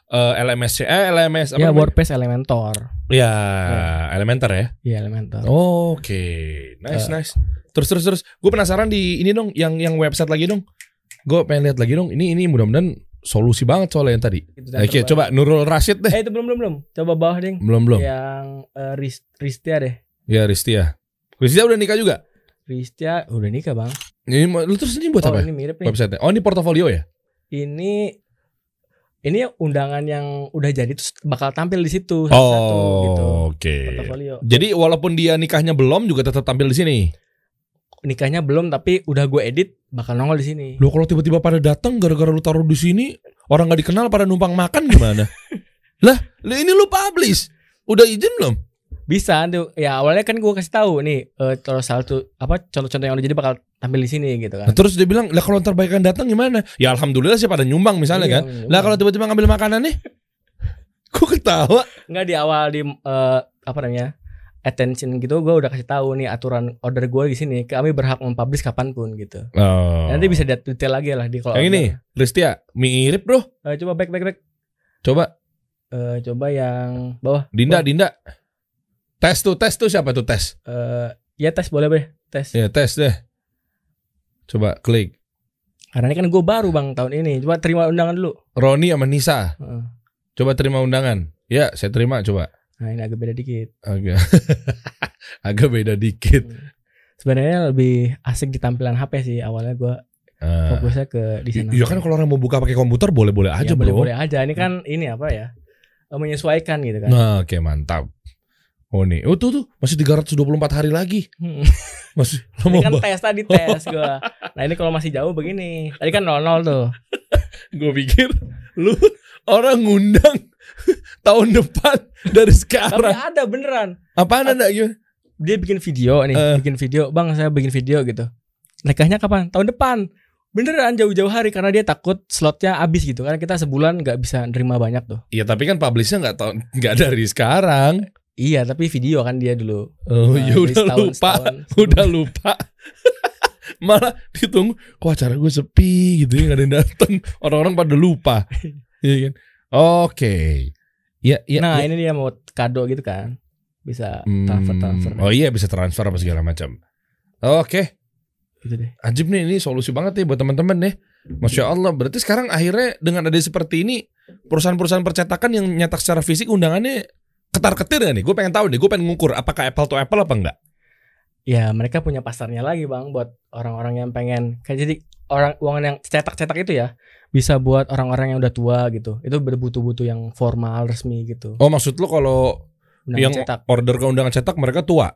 Eh 0.06 0.32
LMS 0.36 0.82
eh 0.82 1.04
LMS 1.08 1.54
apa 1.54 1.62
Ya? 1.62 1.70
WordPress 1.70 2.10
Elementor. 2.10 2.74
Ya, 3.08 3.32
Elementor 4.10 4.50
ya. 4.50 4.66
Iya 4.82 4.96
Elementor. 5.00 5.42
Oke, 5.46 6.22
nice 6.78 7.06
Eh. 7.06 7.10
nice. 7.12 7.32
Terus 7.70 7.86
terus 7.86 8.02
terus, 8.02 8.20
gue 8.22 8.50
penasaran 8.50 8.90
di 8.90 9.18
ini 9.18 9.30
dong, 9.30 9.54
yang 9.54 9.78
yang 9.78 9.94
website 9.94 10.26
lagi 10.26 10.50
dong. 10.50 10.66
Gue 11.22 11.46
pengen 11.46 11.70
lihat 11.70 11.78
lagi 11.78 11.94
dong. 11.94 12.10
Ini 12.10 12.34
ini 12.34 12.44
mudah-mudahan 12.44 12.90
solusi 13.22 13.62
banget 13.62 13.94
soalnya 13.94 14.18
yang 14.18 14.24
tadi. 14.24 14.40
Oke, 14.42 14.66
terbaru. 14.98 15.06
coba 15.06 15.22
Nurul 15.30 15.62
Rashid 15.62 16.02
deh. 16.02 16.10
Eh 16.10 16.20
itu 16.20 16.30
belum 16.30 16.50
belum 16.50 16.58
belum. 16.58 16.74
Coba 16.90 17.12
bawah 17.14 17.38
ding. 17.38 17.62
Belum 17.62 17.86
belum. 17.86 18.00
Yang 18.02 18.46
eh, 18.74 18.94
Ris- 18.98 19.26
Ristia 19.38 19.78
deh. 19.78 19.94
Ya 20.26 20.42
Ristia. 20.44 20.98
Ristia 21.40 21.64
udah 21.64 21.78
nikah 21.80 21.96
juga. 21.96 22.28
Ristia 22.68 23.24
udah 23.32 23.48
nikah 23.48 23.72
bang. 23.72 23.90
Ini 24.28 24.46
lu 24.46 24.76
terus 24.76 24.94
ini 25.00 25.08
buat 25.08 25.24
oh 25.24 25.32
apa? 25.32 25.40
ini 25.40 25.56
mirip 25.56 25.80
nih. 25.80 25.88
Website. 25.88 26.20
Oh 26.20 26.28
ini 26.28 26.44
portofolio 26.44 26.86
ya? 26.92 27.08
Ini 27.48 28.14
ini 29.20 29.40
undangan 29.58 30.04
yang 30.04 30.52
udah 30.52 30.70
jadi 30.70 30.92
terus 30.92 31.16
bakal 31.24 31.50
tampil 31.56 31.80
di 31.80 31.90
situ 31.90 32.28
satu-satu 32.28 32.76
gitu. 33.08 33.24
Oh, 33.24 33.50
oke. 33.56 33.76
Portofolio. 33.88 34.34
Jadi 34.44 34.76
walaupun 34.76 35.16
dia 35.16 35.40
nikahnya 35.40 35.72
belum 35.72 36.04
juga 36.06 36.28
tetap 36.28 36.44
tampil 36.44 36.68
di 36.68 36.76
sini. 36.76 36.98
Nikahnya 38.04 38.44
belum 38.44 38.68
tapi 38.68 39.04
udah 39.08 39.24
gue 39.28 39.40
edit 39.44 39.68
bakal 39.88 40.20
nongol 40.20 40.40
di 40.40 40.46
sini. 40.46 40.68
Lo 40.76 40.92
kalau 40.92 41.08
tiba-tiba 41.08 41.40
pada 41.40 41.56
datang 41.56 41.96
gara-gara 41.96 42.32
lu 42.32 42.40
taruh 42.44 42.64
di 42.64 42.76
sini, 42.76 43.12
orang 43.48 43.72
nggak 43.72 43.80
dikenal 43.84 44.12
pada 44.12 44.24
numpang 44.28 44.52
makan 44.52 44.88
gimana? 44.88 45.24
lah 46.06 46.16
ini 46.44 46.72
lu 46.72 46.88
publish. 46.88 47.48
Udah 47.88 48.04
izin 48.06 48.30
belum? 48.40 48.69
Bisa 49.10 49.42
tuh. 49.50 49.74
Ya 49.74 49.98
awalnya 49.98 50.22
kan 50.22 50.38
gue 50.38 50.52
kasih 50.54 50.70
tahu 50.70 51.02
nih 51.02 51.20
eh 51.28 51.54
terus 51.58 51.84
satu 51.84 52.30
apa 52.36 52.62
contoh-contoh 52.62 53.02
yang 53.02 53.12
udah 53.12 53.24
jadi 53.24 53.34
bakal 53.34 53.52
tampil 53.76 53.98
di 53.98 54.06
sini 54.06 54.38
gitu 54.38 54.54
Nah, 54.54 54.70
kan. 54.70 54.76
terus 54.76 54.94
dia 54.94 55.04
bilang, 55.04 55.26
lah 55.28 55.40
kalau 55.40 55.58
ntar 55.58 55.74
baikan 55.74 55.98
datang 55.98 56.24
gimana? 56.24 56.62
Ya 56.76 56.94
alhamdulillah 56.94 57.34
sih 57.34 57.44
pada 57.44 57.64
nyumbang 57.64 57.98
misalnya 57.98 58.24
Iya, 58.24 58.34
kan. 58.38 58.42
nyumbang. 58.44 58.70
Lah 58.70 58.80
kalau 58.80 58.96
tiba-tiba 58.96 59.24
ngambil 59.26 59.48
makanan 59.50 59.80
nih, 59.82 59.94
kok 61.14 61.26
ketawa? 61.28 61.82
Enggak 62.06 62.24
di 62.24 62.34
awal 62.34 62.64
di 62.70 62.80
eh, 62.86 63.40
apa 63.42 63.80
namanya? 63.82 64.14
attention 64.60 65.16
gitu 65.16 65.40
gue 65.40 65.54
udah 65.56 65.72
kasih 65.72 65.88
tahu 65.88 66.20
nih 66.20 66.28
aturan 66.28 66.76
order 66.80 67.08
gue 67.08 67.24
di 67.26 67.34
sini 67.34 67.64
kami 67.64 67.96
berhak 67.96 68.20
mempublish 68.20 68.60
kapan 68.60 68.92
pun 68.92 69.16
gitu 69.16 69.48
Oh. 69.56 70.12
nanti 70.12 70.28
bisa 70.28 70.44
lihat 70.44 70.68
detail 70.68 70.92
lagi 70.92 71.16
lah 71.16 71.32
di 71.32 71.40
kalau 71.40 71.56
Yang 71.56 71.66
ini, 71.66 71.82
Ristia, 72.12 72.60
mirip 72.76 73.24
bro. 73.24 73.40
Eh, 73.64 73.80
coba 73.80 73.96
back 73.96 74.12
back 74.12 74.20
back 74.20 74.36
Coba, 75.00 75.40
Eh, 75.88 76.20
coba 76.20 76.52
yang 76.52 77.16
bawah 77.18 77.48
Dinda, 77.50 77.80
Bawah. 77.80 77.84
Dinda. 77.88 78.08
Tes 79.20 79.36
tuh, 79.38 79.52
tes 79.54 79.76
tuh 79.76 79.86
siapa 79.86 80.10
tuh 80.10 80.24
tes? 80.24 80.56
Eh, 80.64 81.08
ya 81.38 81.50
tes 81.50 81.68
boleh 81.68 81.86
boleh 81.86 82.04
tes 82.26 82.50
Ya 82.50 82.66
tes 82.66 82.96
deh. 82.96 83.12
Coba 84.46 84.76
klik. 84.76 85.20
karena 85.90 86.06
ini 86.06 86.16
kan 86.16 86.28
gue 86.28 86.38
baru 86.40 86.70
bang 86.70 86.94
tahun 86.94 87.10
ini 87.16 87.42
coba 87.42 87.58
terima 87.58 87.82
undangan 87.84 88.14
dulu 88.14 88.30
Roni 88.54 88.88
sama 88.88 89.04
Nisa. 89.04 89.58
Heeh. 89.58 89.82
Coba 90.32 90.54
terima 90.54 90.78
undangan. 90.78 91.34
Ya, 91.46 91.74
saya 91.74 91.90
terima 91.90 92.22
coba. 92.22 92.46
nah 92.78 92.88
ini 92.88 93.02
agak 93.02 93.18
beda 93.18 93.34
dikit 93.34 93.76
Agak 93.82 94.16
agak 95.48 95.68
beda 95.68 95.94
dikit. 95.94 96.48
sebenarnya 97.14 97.68
lebih 97.68 98.16
asik 98.22 98.48
di 98.48 98.56
tampilan 98.56 98.96
HP 98.96 99.12
sih 99.22 99.38
awalnya 99.38 99.74
gue 99.74 99.94
Ah. 100.40 100.72
fokusnya 100.72 101.04
ke 101.04 101.22
di 101.44 101.52
sana 101.52 101.68
Iya 101.68 101.84
kan 101.84 102.00
kalau 102.00 102.16
orang 102.16 102.24
mau 102.24 102.40
buka 102.40 102.56
pakai 102.56 102.72
komputer 102.72 103.12
boleh-boleh 103.12 103.52
aja, 103.52 103.66
ya, 103.66 103.76
boleh 103.76 103.92
Bro. 103.92 104.00
boleh 104.08 104.14
aja 104.16 104.40
ini 104.40 104.56
kan 104.56 104.80
ini 104.82 105.04
apa 105.04 105.28
ya 105.28 105.52
eh, 106.08 106.16
menyesuaikan 106.16 106.80
gitu 106.80 106.96
kan 106.98 107.10
Nah, 107.10 107.34
oke 107.44 107.52
mantap. 107.60 108.08
Oh 108.90 109.06
nih, 109.06 109.22
oh 109.22 109.34
tuh 109.34 109.50
tuh 109.52 109.64
masih 109.78 109.94
324 109.96 110.34
hari 110.68 110.90
lagi. 110.90 111.20
Hmm. 111.38 111.62
Masih 112.10 112.42
ini 112.66 112.82
kan 112.82 112.90
banget. 112.90 113.06
tes 113.06 113.20
tadi 113.22 113.42
tes 113.46 113.86
gue 113.86 114.12
nah 114.50 114.62
ini 114.66 114.74
kalau 114.74 114.90
masih 114.90 115.14
jauh 115.14 115.30
begini 115.30 115.94
tadi 115.94 116.10
kan 116.10 116.26
00 116.26 116.42
tuh 116.60 116.90
Gue 117.78 117.90
pikir 117.94 118.34
lu 118.74 118.98
orang 119.46 119.78
ngundang 119.78 120.50
tahun 121.26 121.54
depan 121.54 122.02
dari 122.26 122.50
tapi 122.50 122.52
sekarang. 122.52 123.14
ada 123.14 123.46
beneran 123.46 123.88
Apaan 124.12 124.50
ada 124.50 124.66
gimana? 124.66 124.98
dia 125.38 125.54
bikin 125.54 125.78
video 125.78 126.26
nih 126.26 126.34
Eh. 126.34 126.54
bikin 126.58 126.74
video 126.76 127.02
bang 127.08 127.30
saya 127.32 127.46
bikin 127.46 127.70
video 127.70 128.02
gitu 128.02 128.26
nikahnya 128.82 129.16
kapan 129.16 129.46
tahun 129.46 129.70
depan 129.70 130.10
beneran 130.50 130.98
jauh-jauh 130.98 131.30
hari 131.30 131.48
karena 131.48 131.70
dia 131.70 131.86
takut 131.86 132.26
slotnya 132.26 132.74
habis 132.74 133.06
gitu 133.06 133.22
karena 133.22 133.38
kita 133.38 133.54
sebulan 133.54 134.02
nggak 134.02 134.18
bisa 134.18 134.42
nerima 134.44 134.76
banyak 134.76 135.06
tuh 135.06 135.22
Iya 135.30 135.46
tapi 135.46 135.62
kan 135.64 135.78
publishnya 135.78 136.18
nggak 136.20 136.36
tahu 136.36 136.50
nggak 136.74 136.94
dari 136.98 137.22
sekarang. 137.24 138.02
Iya 138.40 138.64
tapi 138.64 138.88
video 138.88 139.20
kan 139.20 139.36
dia 139.36 139.52
dulu 139.52 139.92
Oh 140.06 140.32
Nah, 140.32 140.40
ya 140.40 140.56
udah 140.56 140.72
setahun- 140.80 140.96
lupa, 141.12 141.32
setahun 141.36 141.56
udah 141.84 142.04
lupa. 142.06 142.52
Malah 143.80 144.12
ditunggu, 144.30 144.72
kok 144.76 145.10
acara 145.10 145.34
gue 145.34 145.48
sepi 145.48 145.92
gitu 146.20 146.32
ya 146.34 146.42
nggak 146.46 146.56
ada 146.56 146.62
yang 146.62 146.74
datang. 146.74 147.12
Orang-orang 147.38 147.74
pada 147.74 147.94
lupa. 147.94 148.36
Iya 149.00 149.16
kan? 149.24 149.32
Oke. 150.04 150.34
Ya, 151.20 151.40
ya, 151.44 151.60
nah 151.60 151.80
ya. 151.80 151.88
ini 151.88 151.96
dia 151.96 152.12
mau 152.12 152.28
kado 152.50 152.84
gitu 152.84 153.00
kan 153.00 153.40
bisa 153.80 154.20
Hmm, 154.24 154.44
transfer 154.44 154.76
transfer 154.76 155.12
Oh 155.16 155.28
iya 155.28 155.48
bisa 155.48 155.64
transfer 155.66 156.04
apa 156.04 156.16
segala 156.16 156.40
macam. 156.40 156.76
Oke, 157.40 157.96
gitu 158.58 158.76
deh 158.76 158.92
ajib 159.00 159.28
nih 159.28 159.44
ini 159.44 159.56
solusi 159.56 159.88
banget 159.88 160.16
nih 160.16 160.24
buat 160.24 160.36
teman-teman 160.36 160.76
nih. 160.76 160.94
Masya 161.32 161.68
Allah, 161.68 161.92
berarti 161.92 162.16
sekarang 162.16 162.48
akhirnya 162.48 162.96
dengan 163.00 163.28
ada 163.28 163.36
seperti 163.36 163.84
ini 163.84 164.04
perusahaan-perusahaan 164.48 165.00
percetakan 165.00 165.50
yang 165.52 165.64
nyetak 165.64 166.00
secara 166.00 166.20
fisik 166.20 166.48
undangannya 166.48 167.04
ketar 167.50 167.74
ketir 167.74 168.00
gak 168.02 168.14
nih? 168.14 168.24
Gue 168.24 168.34
pengen 168.34 168.54
tahu 168.54 168.66
nih, 168.70 168.78
gue 168.78 168.88
pengen 168.90 169.06
ngukur 169.10 169.34
apakah 169.34 169.68
apple 169.68 169.86
to 169.90 169.94
apple 169.98 170.22
apa 170.22 170.34
enggak? 170.34 170.56
Ya 171.48 171.72
mereka 171.74 172.04
punya 172.04 172.22
pasarnya 172.22 172.62
lagi 172.62 172.84
bang 172.84 173.10
buat 173.10 173.32
orang-orang 173.50 174.06
yang 174.06 174.10
pengen 174.12 174.60
kayak 174.62 174.78
jadi 174.86 174.94
orang 175.32 175.52
uangan 175.58 175.82
yang 175.82 175.96
cetak-cetak 175.98 176.56
itu 176.62 176.72
ya 176.76 176.94
bisa 177.30 177.56
buat 177.62 177.88
orang-orang 177.88 178.36
yang 178.36 178.38
udah 178.42 178.52
tua 178.52 178.86
gitu. 178.92 179.18
Itu 179.24 179.40
berbutuh-butuh 179.40 180.04
yang 180.06 180.30
formal 180.36 180.90
resmi 180.90 181.24
gitu. 181.26 181.56
Oh 181.58 181.70
maksud 181.72 181.96
lu 181.96 182.06
kalau 182.06 182.70
yang 183.08 183.32
cetak 183.32 183.64
order 183.66 183.96
ke 183.96 184.04
undangan 184.04 184.32
cetak 184.34 184.56
mereka 184.60 184.84
tua? 184.84 185.10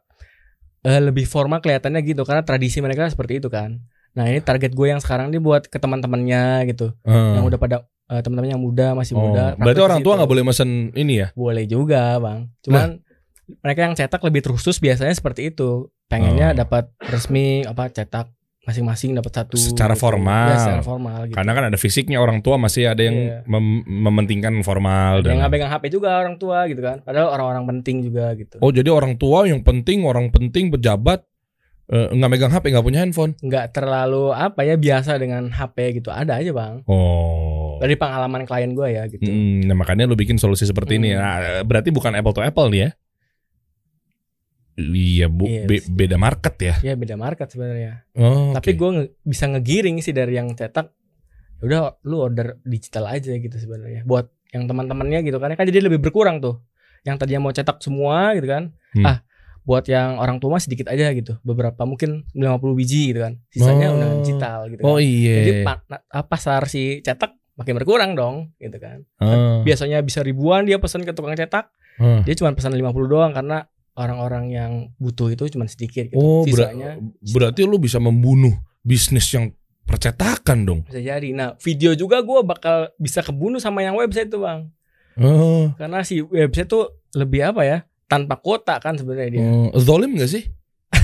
Eh, 0.85 1.01
lebih 1.01 1.25
formal 1.25 1.61
kelihatannya 1.65 2.01
gitu 2.05 2.23
karena 2.29 2.45
tradisi 2.45 2.81
mereka 2.81 3.09
seperti 3.09 3.41
itu 3.41 3.49
kan. 3.53 3.85
Nah 4.15 4.25
ini 4.25 4.39
target 4.39 4.71
gue 4.71 4.87
yang 4.87 4.99
sekarang 4.99 5.29
ini 5.29 5.39
buat 5.39 5.67
ke 5.67 5.77
teman-temannya 5.77 6.43
gitu, 6.69 6.95
Hmm. 7.03 7.35
yang 7.35 7.45
udah 7.45 7.59
pada 7.59 7.77
eh, 8.05 8.21
teman-teman 8.21 8.53
yang 8.53 8.61
muda 8.61 8.93
masih 8.93 9.17
Oh, 9.17 9.33
muda. 9.33 9.57
berarti 9.57 9.81
orang 9.81 10.01
tua 10.01 10.15
nggak 10.15 10.29
boleh 10.29 10.45
mesen 10.45 10.93
ini 10.93 11.25
ya? 11.25 11.29
Boleh 11.33 11.65
juga 11.65 12.21
bang. 12.21 12.53
Cuman 12.61 13.01
mereka 13.61 13.81
yang 13.83 13.95
cetak 13.95 14.21
lebih 14.21 14.41
terkhusus 14.41 14.77
biasanya 14.77 15.11
seperti 15.11 15.49
itu. 15.49 15.89
Pengennya 16.07 16.53
Oh. 16.53 16.57
dapat 16.59 16.93
resmi 17.01 17.65
apa 17.65 17.89
cetak 17.89 18.29
masing-masing 18.65 19.13
dapat 19.13 19.33
satu. 19.35 19.57
Secara 19.57 19.93
gitu. 19.93 20.05
formal. 20.05 20.49
Ya, 20.49 20.57
secara 20.57 20.83
formal 20.83 21.19
gitu. 21.29 21.37
Karena 21.37 21.53
kan 21.53 21.65
ada 21.69 21.77
fisiknya 21.77 22.17
orang 22.17 22.41
tua 22.41 22.57
masih 22.57 22.89
ada 22.89 23.01
yang 23.01 23.17
Iya. 23.17 23.39
mem- 23.45 23.85
mementingkan 23.85 24.53
formal 24.61 25.21
Ada 25.21 25.21
dan 25.21 25.29
yang 25.31 25.39
nggak 25.41 25.53
pegang 25.53 25.71
HP 25.73 25.85
juga 25.91 26.09
orang 26.17 26.37
tua 26.37 26.59
gitu 26.65 26.81
kan. 26.81 27.01
Padahal 27.01 27.29
orang-orang 27.31 27.65
penting 27.73 28.05
juga 28.05 28.33
gitu. 28.37 28.57
Oh 28.61 28.69
jadi 28.69 28.89
orang 28.89 29.17
tua 29.17 29.45
yang 29.45 29.61
penting 29.61 30.05
orang 30.05 30.29
penting 30.29 30.69
pejabat 30.69 31.25
nggak 31.85 32.31
megang 32.33 32.53
HP 32.53 32.65
nggak 32.73 32.87
punya 32.87 33.01
handphone. 33.05 33.37
Nggak 33.39 33.77
terlalu 33.77 34.33
apa 34.33 34.65
ya 34.65 34.81
biasa 34.81 35.21
dengan 35.21 35.53
HP 35.53 36.01
gitu. 36.01 36.09
Ada 36.09 36.41
aja 36.41 36.51
bang. 36.51 36.81
Oh. 36.89 37.77
Dari 37.77 37.93
pengalaman 37.95 38.49
klien 38.49 38.73
gue 38.73 38.89
ya 38.89 39.05
gitu. 39.05 39.27
Hmm, 39.27 39.69
nah 39.69 39.77
makanya 39.77 40.09
lu 40.09 40.17
bikin 40.17 40.41
solusi 40.41 40.65
seperti 40.65 40.97
ini. 40.97 41.13
Hmm. 41.13 41.21
Nah, 41.21 41.37
berarti 41.63 41.93
bukan 41.93 42.17
apple 42.17 42.33
to 42.33 42.41
apple 42.41 42.73
nih 42.73 42.89
ya? 42.89 42.91
Iya, 44.75 45.27
bu, 45.31 45.47
Iya, 45.47 45.71
be- 45.71 45.87
beda 45.87 46.17
market 46.19 46.55
ya. 46.59 46.75
Ya 46.83 46.95
beda 46.99 47.15
market 47.15 47.47
sebenarnya. 47.47 48.03
Oh, 48.19 48.51
Tapi 48.51 48.75
oke. 48.75 48.79
gue 48.81 48.91
bisa 49.23 49.47
ngegiring 49.47 50.03
sih 50.03 50.11
dari 50.11 50.35
yang 50.35 50.51
cetak. 50.51 50.91
Ya 51.63 51.63
Udah 51.63 51.81
lu 52.03 52.19
order 52.19 52.59
digital 52.67 53.07
aja 53.07 53.31
gitu 53.31 53.55
sebenarnya. 53.55 54.03
Buat 54.03 54.35
yang 54.51 54.67
teman-temannya 54.67 55.23
gitu 55.23 55.39
kan 55.39 55.55
kan 55.55 55.67
jadi 55.67 55.79
lebih 55.79 56.03
berkurang 56.03 56.43
tuh. 56.43 56.59
Yang 57.07 57.23
tadinya 57.23 57.47
mau 57.47 57.55
cetak 57.55 57.79
semua 57.79 58.35
gitu 58.35 58.51
kan. 58.51 58.75
Hmm. 58.99 59.07
Ah, 59.07 59.19
buat 59.65 59.85
yang 59.85 60.17
orang 60.17 60.39
tua 60.39 60.57
sedikit 60.57 60.87
aja 60.87 61.09
gitu. 61.11 61.41
Beberapa 61.41 61.83
mungkin 61.83 62.29
50 62.31 62.45
biji 62.75 63.11
gitu 63.11 63.21
kan. 63.21 63.41
Sisanya 63.49 63.89
Oh. 63.89 63.97
udah 63.97 64.09
digital 64.21 64.59
gitu 64.69 64.81
Oh 64.83 64.97
kan. 64.97 65.03
Jadi 65.03 65.53
iya. 65.59 65.77
na- 65.83 66.05
ah, 66.07 66.23
pasar 66.23 66.65
si 66.65 67.01
cetak 67.01 67.33
makin 67.55 67.75
berkurang 67.75 68.13
dong 68.13 68.53
gitu 68.57 68.77
kan. 68.77 69.03
Ah, 69.17 69.61
Biasanya 69.61 70.01
bisa 70.01 70.21
ribuan 70.21 70.63
dia 70.63 70.77
pesan 70.77 71.03
ke 71.03 71.11
tukang 71.11 71.33
cetak. 71.33 71.73
ah. 71.97 72.21
Dia 72.23 72.35
cuma 72.35 72.53
pesan 72.53 72.73
50 72.73 72.85
doang 73.07 73.33
karena 73.33 73.65
orang-orang 73.95 74.45
yang 74.49 74.73
butuh 74.97 75.29
itu 75.29 75.49
cuma 75.49 75.65
sedikit 75.65 76.05
gitu. 76.07 76.15
Oh, 76.15 76.43
ber- 76.43 76.67
Sisanya 76.69 77.01
berarti 77.31 77.63
lu 77.63 77.79
bisa 77.79 77.97
membunuh 77.97 78.53
bisnis 78.81 79.31
yang 79.31 79.49
percetakan 79.85 80.59
dong. 80.63 80.81
bisa 80.83 80.99
jadi. 80.99 81.29
Nah, 81.31 81.55
video 81.57 81.93
juga 81.93 82.19
gue 82.19 82.41
bakal 82.43 82.91
bisa 82.97 83.21
kebunuh 83.21 83.57
sama 83.59 83.81
yang 83.81 83.95
website 83.95 84.29
tuh 84.29 84.41
bang. 84.41 84.69
Oh, 85.15 85.71
Karena 85.75 86.03
si 86.03 86.19
website 86.21 86.67
tuh 86.67 86.85
lebih 87.13 87.47
apa 87.47 87.63
ya? 87.63 87.79
Tanpa 88.15 88.39
kota 88.39 88.79
kan 88.79 88.95
sebenarnya 88.95 89.31
dia. 89.35 89.43
oh. 89.43 89.75
zolim 89.83 90.15
gak 90.15 90.31
sih? 90.31 90.47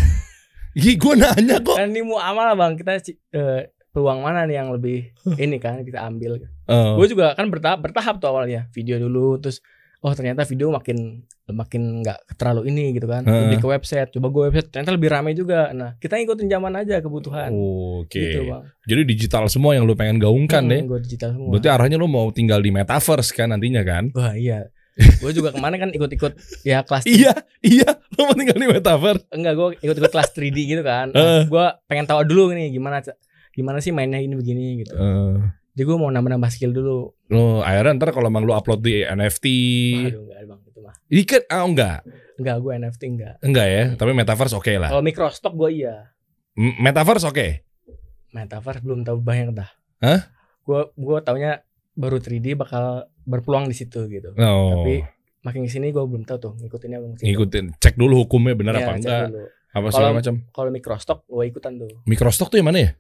Ih, 0.79 0.95
gue 0.95 1.15
nanya 1.19 1.59
kok. 1.59 1.75
Kan 1.75 1.91
ini 1.91 2.07
mau 2.07 2.23
amal 2.23 2.55
bang. 2.55 2.79
Kita 2.79 3.03
eh, 3.35 3.75
peluang 3.91 4.23
mana 4.23 4.47
nih 4.47 4.63
yang 4.63 4.71
lebih 4.71 5.11
ini 5.35 5.59
kan 5.59 5.83
kita 5.83 6.07
ambil. 6.07 6.39
Oh. 6.71 6.95
Gue 7.03 7.11
juga 7.11 7.35
kan 7.35 7.51
bertahap 7.51 7.83
bertahap 7.83 8.23
tuh 8.23 8.31
awalnya. 8.31 8.71
Video 8.71 9.03
dulu 9.03 9.43
terus 9.43 9.59
oh 10.01 10.15
ternyata 10.15 10.47
video 10.49 10.73
makin 10.73 11.27
makin 11.51 12.07
nggak 12.07 12.39
terlalu 12.39 12.71
ini 12.71 12.95
gitu 12.95 13.11
kan. 13.11 13.27
Heeh. 13.27 13.51
Lebih 13.51 13.59
ke 13.59 13.67
website. 13.67 14.15
Coba 14.15 14.31
gue 14.31 14.43
website 14.55 14.71
ternyata 14.71 14.95
lebih 14.95 15.11
ramai 15.11 15.35
juga. 15.35 15.75
Nah 15.75 15.99
kita 15.99 16.15
ngikutin 16.23 16.47
zaman 16.47 16.73
aja 16.79 17.03
kebutuhan. 17.03 17.51
Oke. 17.51 18.23
Gitu 18.23 18.47
bang. 18.47 18.63
Jadi 18.87 19.03
digital 19.03 19.51
semua 19.51 19.75
yang 19.75 19.91
lu 19.91 19.99
pengen 19.99 20.23
gaungkan 20.23 20.71
deh. 20.71 20.87
Gue 20.87 21.03
digital 21.03 21.35
semua. 21.35 21.51
Berarti 21.51 21.69
arahnya 21.69 21.99
lu 21.99 22.07
mau 22.07 22.31
tinggal 22.31 22.63
di 22.63 22.71
metaverse 22.71 23.35
kan 23.35 23.51
nantinya 23.51 23.83
kan? 23.83 24.15
Wah 24.15 24.39
iya. 24.39 24.71
Gue 25.01 25.31
juga 25.33 25.51
ke 25.51 25.59
mana 25.59 25.77
kan 25.77 25.89
ikut-ikut 25.89 26.33
ya 26.63 26.81
kelas 26.81 27.05
iya, 27.07 27.33
iya. 27.61 27.89
Lu 28.11 28.25
mau 28.25 28.35
tinggal 28.35 28.55
di 28.55 28.67
metaverse. 28.67 29.25
enggak 29.31 29.53
gue 29.53 29.69
ikut-ikut 29.81 30.09
kelas 30.09 30.29
3D 30.31 30.59
gitu 30.67 30.83
kan. 30.83 31.11
Eh. 31.11 31.45
gue 31.45 31.65
pengen 31.87 32.05
tahu 32.05 32.21
dulu 32.23 32.51
nih 32.51 32.71
gimana 32.71 33.01
gimana 33.51 33.79
sih 33.79 33.91
mainnya 33.91 34.17
ini 34.17 34.33
begini 34.33 34.81
gitu. 34.81 34.93
Eh, 34.93 35.35
Jadi 35.71 35.83
gue 35.83 35.97
mau 35.97 36.09
nambah-nambah 36.09 36.51
skill 36.51 36.71
dulu. 36.71 37.15
lu 37.27 37.61
akhirnya 37.61 37.97
ntar 37.97 38.11
kalau 38.11 38.27
emang 38.27 38.43
lu 38.43 38.53
upload 38.53 38.81
di 38.81 39.01
NFT, 39.01 39.47
Waduh 40.03 40.21
enggak 40.21 40.39
bang 40.45 40.61
itu 40.65 40.79
mah. 40.81 40.95
ikat 41.09 41.43
ah 41.47 41.63
enggak, 41.63 41.99
Enggak 42.37 42.57
gue 42.59 42.73
NFT 42.77 43.03
enggak. 43.09 43.35
enggak 43.41 43.67
ya. 43.67 43.85
Tapi 43.95 44.11
metaverse 44.13 44.55
oke 44.55 44.73
lah. 44.75 44.89
Kalau 44.89 45.01
microstock 45.01 45.55
gue 45.55 45.71
iya. 45.77 46.11
M- 46.55 46.77
Metaverse 46.79 47.25
oke. 47.25 47.47
Metaverse 48.31 48.81
belum 48.81 49.03
tahu 49.03 49.19
banyak 49.19 49.51
dah. 49.53 49.71
Hah? 50.01 50.21
Gue 50.63 50.91
gue 50.93 51.19
taunya 51.21 51.63
baru 52.01 52.17
3D 52.17 52.57
bakal 52.57 53.05
berpeluang 53.23 53.69
di 53.69 53.77
situ 53.77 54.09
gitu. 54.09 54.33
Oh, 54.35 54.81
Tapi 54.81 55.05
makin 55.41 55.61
ke 55.63 55.71
sini 55.71 55.89
gue 55.89 56.01
belum 56.01 56.25
tahu 56.25 56.39
tuh 56.39 56.53
ngikutinnya 56.59 56.99
belum 56.99 57.13
situ. 57.15 57.25
ngikutin, 57.27 57.65
cek 57.77 57.95
dulu 57.95 58.25
hukumnya 58.25 58.53
benar 58.53 58.75
Iya, 58.75 58.83
apa 58.83 58.93
enggak, 58.95 59.23
dulu. 59.29 59.41
apa 59.71 59.87
segala 59.87 60.01
Kalau- 60.03 60.17
macam. 60.17 60.35
Kalau 60.51 60.71
microstock 60.71 61.19
gue 61.27 61.45
ikutan 61.47 61.73
tuh. 61.77 61.91
Microstock 62.03 62.49
tuh 62.49 62.57
yang 62.57 62.67
mana 62.67 62.79
ya? 62.81 62.91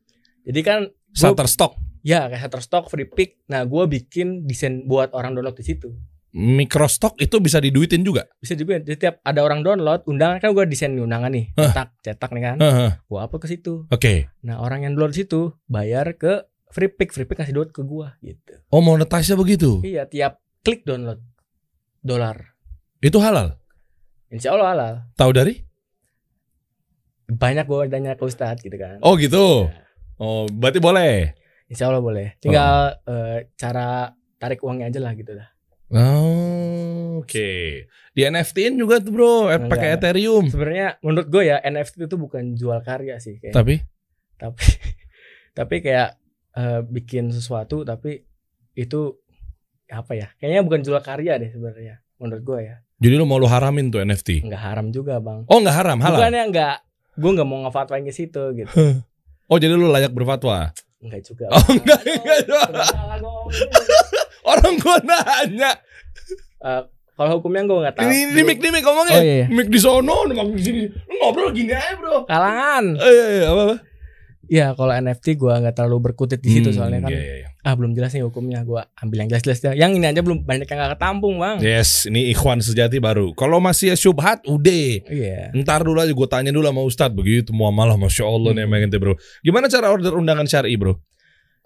Jadi 0.43 0.61
kan 0.61 0.81
Shutterstock. 1.11 1.75
ya 2.01 2.25
kayak 2.27 2.41
Shutterstock, 2.43 2.87
Free 2.87 3.05
Pick. 3.07 3.45
Nah 3.47 3.65
gue 3.65 3.83
bikin 3.87 4.45
desain 4.45 4.85
buat 4.85 5.11
orang 5.11 5.33
download 5.33 5.53
di 5.55 5.65
situ. 5.65 5.91
Microstock 6.31 7.19
itu 7.19 7.37
bisa 7.37 7.59
diduitin 7.59 8.01
juga. 8.01 8.23
bisa 8.37 8.55
juga 8.55 8.79
jadi 8.79 8.95
tiap 8.97 9.15
ada 9.21 9.43
orang 9.43 9.61
download 9.61 10.07
undangan 10.07 10.39
kan 10.39 10.51
gue 10.53 10.63
desain 10.65 10.95
undangan 10.95 11.27
nih 11.29 11.51
cetak 11.53 11.91
cetak 12.01 12.31
nih 12.31 12.43
kan 12.45 12.57
Heeh. 12.57 12.91
gue 13.03 13.19
upload 13.19 13.43
ke 13.43 13.49
situ 13.51 13.85
Oke. 13.89 14.31
nah 14.41 14.59
orang 14.59 14.87
yang 14.87 14.95
download 14.95 15.11
situ 15.13 15.59
bayar 15.67 16.15
ke 16.15 16.47
free 16.71 16.89
pick 16.89 17.11
free 17.11 17.25
pick 17.25 17.37
kasih 17.37 17.53
download 17.53 17.71
ke 17.71 17.83
gue 17.83 18.09
gitu 18.25 18.55
Oh 18.69 18.79
monetize 18.79 19.35
begitu. 19.35 19.83
iya 19.83 20.05
tiap 20.05 20.39
klik 20.61 20.83
download 20.83 21.19
dolar 22.01 22.55
Itu 22.99 23.19
halal. 23.19 23.59
insya 24.29 24.51
Allah 24.51 24.69
halal 24.69 24.95
Tahu 25.15 25.31
dari? 25.31 25.55
banyak 27.27 27.63
gue 27.65 27.87
tanya 27.89 28.15
ke 28.15 28.25
Ustadz 28.25 28.59
gitu 28.59 28.75
kan 28.75 28.99
Oh 29.01 29.15
gitu. 29.15 29.67
Ya, 29.67 29.87
Oh 30.17 30.45
berarti 30.47 30.79
boleh. 30.79 31.33
insya 31.67 31.87
Allah 31.87 31.99
boleh 32.01 32.35
tinggal 32.37 32.99
eh, 33.05 33.49
cara 33.55 34.11
tarik 34.37 34.61
uangnya 34.61 34.89
aja 34.89 35.01
lah 35.01 35.13
gitu 35.13 35.33
dah 35.33 35.49
Oh, 35.91 37.19
Oke. 37.21 37.83
Di 38.11 38.23
NFT-in 38.23 38.75
juga 38.75 38.97
tuh 38.97 39.11
bro, 39.11 39.35
eh, 39.49 39.59
pakai 39.61 39.95
Ethereum. 39.95 40.47
sebenarnya 40.47 40.99
menurut 41.01 41.27
gue 41.27 41.43
ya 41.45 41.59
NFT 41.61 42.07
itu 42.07 42.15
bukan 42.15 42.55
jual 42.55 42.79
karya 42.81 43.19
sih 43.19 43.37
kayak 43.37 43.51
Tapi 43.53 43.83
tapi 44.37 44.63
tapi 45.59 45.77
kayak 45.81 46.15
eh, 46.53 46.81
bikin 46.83 47.29
sesuatu 47.29 47.83
tapi 47.83 48.23
itu 48.73 49.17
apa 49.87 50.13
ya 50.13 50.29
kayaknya 50.37 50.63
bukan 50.63 50.81
jual 50.81 51.01
karya 51.01 51.37
deh 51.37 51.51
sebenarnya 51.51 51.99
menurut 52.17 52.43
gue 52.43 52.59
ya 52.65 52.77
jadi 52.97 53.15
lu 53.17 53.25
mau 53.25 53.37
lu 53.37 53.47
haramin 53.47 53.89
tuh 53.89 53.99
NFT? 53.99 54.45
nggak 54.45 54.61
haram 54.61 54.89
juga 54.89 55.19
bang 55.19 55.43
Oh 55.47 55.59
nggak 55.59 55.73
haram, 55.75 55.99
halal. 55.99 56.17
bukannya 56.17 56.45
nggak 56.49 56.77
gue 57.17 57.31
nggak 57.33 57.49
mau 57.49 57.59
ngefatwain 57.65 58.03
ke 58.03 58.13
situ 58.13 58.43
gitu 58.55 58.75
Oh 59.47 59.57
jadi 59.57 59.75
lu 59.75 59.89
layak 59.89 60.11
berfatwa. 60.11 60.71
enggak 60.99 61.23
juga 61.25 61.51
Oh, 61.51 61.59
Bang. 61.59 61.75
enggak, 61.75 62.01
Aduh, 62.07 62.61
enggak. 62.71 63.19
ngomong 63.19 63.47
gitu. 63.51 63.67
Orang 64.43 64.73
gua 64.77 64.97
nanya. 65.01 65.71
Eh, 66.61 66.83
kalau 67.15 67.31
hukumnya 67.35 67.65
gue 67.65 67.79
nggak 67.81 67.95
tahu 67.95 68.05
Ini 68.05 68.17
ini 68.31 68.43
mic 68.45 68.59
nih 68.59 68.71
mic 68.71 68.83
ngomongnya. 68.83 69.17
Oh, 69.17 69.21
iya, 69.21 69.35
iya. 69.43 69.47
Mic 69.49 69.67
di 69.67 69.77
sono, 69.77 70.23
mic 70.25 70.39
di 70.55 70.63
sini. 70.63 70.83
Lu 70.87 71.15
ngobrol 71.19 71.51
gini 71.51 71.73
aja, 71.73 71.93
Bro. 71.95 72.25
kalangan 72.25 72.85
Eh, 72.95 73.11
iya, 73.11 73.27
iya, 73.33 73.47
apa 73.49 73.61
apa? 73.65 73.77
Ya 74.51 74.75
kalau 74.75 74.91
NFT 74.91 75.39
gue 75.39 75.47
nggak 75.49 75.73
terlalu 75.73 76.11
berkutit 76.11 76.43
di 76.43 76.51
situ 76.51 76.69
Hmm, 76.69 76.77
soalnya 76.77 77.01
kan 77.01 77.11
iya, 77.11 77.23
iya, 77.23 77.35
iya. 77.39 77.49
ah 77.61 77.73
belum 77.73 77.95
jelas 77.95 78.11
nih 78.11 78.21
hukumnya 78.21 78.61
gue 78.61 78.83
ambil 78.97 79.17
yang 79.17 79.31
jelas-jelas 79.31 79.63
yang 79.73 79.95
ini 79.95 80.03
aja 80.05 80.19
belum 80.19 80.43
banyak 80.43 80.67
yang 80.67 80.75
nggak 80.77 80.93
ketampung 80.95 81.39
bang 81.39 81.57
Yes, 81.63 82.05
ini 82.05 82.29
ikhwan 82.29 82.59
sejati 82.59 82.99
baru. 82.99 83.31
Kalau 83.33 83.57
masih 83.59 83.95
syubhat, 83.95 84.43
udah. 84.45 85.07
iya 85.07 85.55
Ntar 85.55 85.81
dulu 85.81 85.97
aja 85.97 86.11
gue 86.11 86.29
tanya 86.29 86.51
dulu 86.51 86.67
sama 86.67 86.83
Ustadz 86.83 87.15
begitu 87.15 87.51
muamalah 87.51 87.95
masya 87.95 88.27
Allah 88.27 88.51
nih 88.53 88.61
Hmm. 88.61 88.69
emang 88.69 88.85
ente 88.85 88.99
bro. 88.99 89.15
Gimana 89.41 89.67
cara 89.67 89.87
order 89.89 90.11
undangan 90.13 90.45
syari 90.45 90.75
bro? 90.75 90.99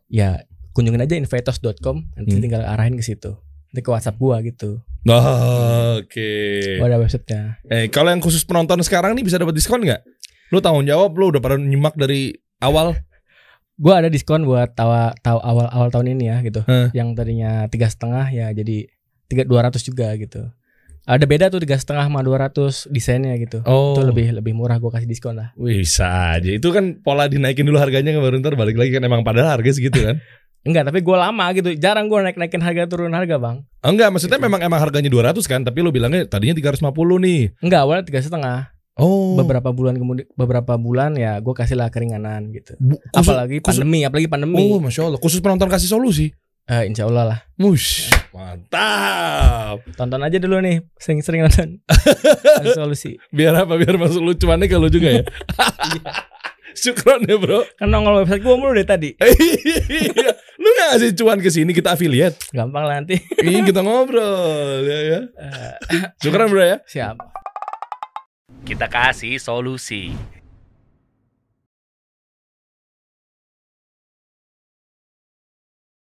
ya 0.06 0.44
kunjungin 0.70 1.00
aja 1.00 1.16
invitos.com 1.16 1.96
nanti 2.12 2.36
Hmm. 2.36 2.42
tinggal 2.42 2.62
arahin 2.62 2.92
ke 2.92 3.02
situ 3.02 3.40
nanti 3.66 3.80
ke 3.80 3.88
WhatsApp 3.88 4.14
gua 4.14 4.38
gitu 4.40 4.84
Ah, 5.04 5.96
Oke. 5.96 6.76
gua 6.76 6.86
ada 6.86 6.98
websitenya 6.98 7.60
Eh 7.64 7.88
kalau 7.88 8.08
yang 8.08 8.20
khusus 8.20 8.42
penonton 8.42 8.80
sekarang 8.80 9.12
nih 9.12 9.22
bisa 9.22 9.36
dapat 9.36 9.52
diskon 9.52 9.80
nggak? 9.80 10.04
Lu 10.48 10.60
tanggung 10.60 10.84
jawab 10.84 11.12
lu 11.12 11.28
udah 11.28 11.40
pada 11.40 11.56
nyimak 11.56 11.94
dari 11.94 12.36
awal. 12.64 12.96
gua 13.74 13.98
ada 13.98 14.06
diskon 14.06 14.42
buat 14.42 14.70
tawa 14.72 15.18
tahu 15.18 15.38
awal 15.40 15.66
awal 15.68 15.88
tahun 15.88 16.14
ini 16.14 16.24
ya 16.24 16.36
gitu 16.40 16.62
Hah. 16.62 16.94
yang 16.94 17.12
tadinya 17.12 17.66
tiga 17.66 17.86
setengah 17.86 18.30
ya 18.30 18.50
jadi 18.50 18.86
tiga 19.26 19.42
dua 19.42 19.66
ratus 19.66 19.82
juga 19.82 20.14
gitu 20.14 20.46
ada 21.02 21.24
beda 21.26 21.50
tuh 21.50 21.58
tiga 21.58 21.74
setengah 21.74 22.06
sama 22.06 22.22
dua 22.22 22.38
ratus 22.40 22.86
desainnya 22.88 23.34
gitu 23.34 23.60
Oh. 23.66 23.92
itu 23.92 24.06
lebih 24.06 24.30
lebih 24.32 24.54
murah 24.54 24.78
gua 24.78 24.94
kasih 24.94 25.04
diskon 25.04 25.34
lah 25.34 25.50
Wih, 25.54 25.82
bisa 25.82 26.06
aja. 26.32 26.48
Itu 26.48 26.70
kan 26.70 27.02
pola 27.02 27.26
dinaikin 27.26 27.66
dulu 27.66 27.76
harganya 27.76 28.14
baru 28.14 28.38
ntar 28.38 28.54
balik 28.54 28.78
lagi 28.78 28.88
kan 28.90 29.02
emang 29.02 29.20
padahal 29.20 29.58
harga 29.58 29.74
segitu 29.74 30.00
kan. 30.00 30.22
Enggak, 30.64 30.88
tapi 30.88 31.04
gue 31.04 31.12
lama 31.12 31.44
gitu. 31.52 31.76
Jarang 31.76 32.08
gue 32.08 32.16
naik-naikin 32.24 32.64
harga 32.64 32.88
turun 32.88 33.12
harga, 33.12 33.36
Bang. 33.36 33.68
Enggak, 33.84 34.08
maksudnya 34.08 34.40
Gitu. 34.40 34.48
memang 34.48 34.64
emang 34.64 34.80
harganya 34.80 35.12
200 35.12 35.44
kan, 35.44 35.60
tapi 35.60 35.84
lu 35.84 35.92
bilangnya 35.92 36.24
tadinya 36.24 36.56
350 36.56 36.80
nih. 37.20 37.52
Enggak, 37.60 37.80
awalnya 37.84 38.08
tiga 38.08 38.24
setengah. 38.24 38.72
Oh. 38.94 39.34
Beberapa 39.34 39.74
bulan 39.74 39.98
kemudian, 39.98 40.30
beberapa 40.32 40.78
bulan 40.78 41.14
ya 41.14 41.38
gue 41.38 41.50
kasih 41.50 41.74
lah 41.74 41.90
keringanan 41.90 42.54
gitu. 42.54 42.78
Bu- 42.78 43.02
khusus- 43.10 43.26
apalagi 43.26 43.58
khusus- 43.58 43.82
pandemi, 43.82 44.06
apalagi 44.06 44.28
pandemi. 44.30 44.70
Oh, 44.70 44.78
masya 44.78 45.10
Allah. 45.10 45.18
Khusus 45.18 45.42
penonton 45.42 45.66
kasih 45.66 45.90
solusi. 45.90 46.30
Eh, 46.64 46.88
insya 46.88 47.04
Allah 47.04 47.24
lah. 47.26 47.38
Mush, 47.56 48.08
mantap. 48.32 49.84
Tonton 49.94 50.16
aja 50.18 50.38
dulu 50.38 50.58
nih, 50.58 50.80
sering-sering 50.96 51.44
nonton. 51.44 51.84
Solusi. 52.72 53.20
Biar 53.28 53.52
apa? 53.54 53.76
Biar 53.76 54.00
masuk 54.00 54.24
lucuannya 54.24 54.64
kalau 54.64 54.88
juga 54.88 55.12
ya. 55.12 55.22
Syukron 56.80 57.22
ya 57.22 57.36
bro. 57.36 57.62
Kan 57.76 57.86
nongol 57.88 58.24
website 58.24 58.40
gue 58.40 58.54
mulu 58.54 58.72
deh 58.72 58.82
tadi. 58.82 59.12
Iya. 59.14 60.32
Lu 60.56 60.68
gak 60.72 60.86
ngasih 60.94 61.10
cuan 61.14 61.38
ke 61.38 61.50
sini 61.52 61.70
kita 61.70 61.94
affiliate. 61.94 62.34
Gampang 62.50 62.82
lah 62.82 62.96
nanti. 62.96 63.20
Ini 63.20 63.60
kita 63.62 63.78
ngobrol 63.78 64.82
ya 64.82 64.98
ya. 65.04 65.20
Eh, 65.20 65.72
Syukron 66.18 66.48
bro 66.48 66.64
ya. 66.64 66.78
siap. 66.84 67.20
Kita 68.64 68.88
kasih 68.88 69.36
solusi. 69.36 70.08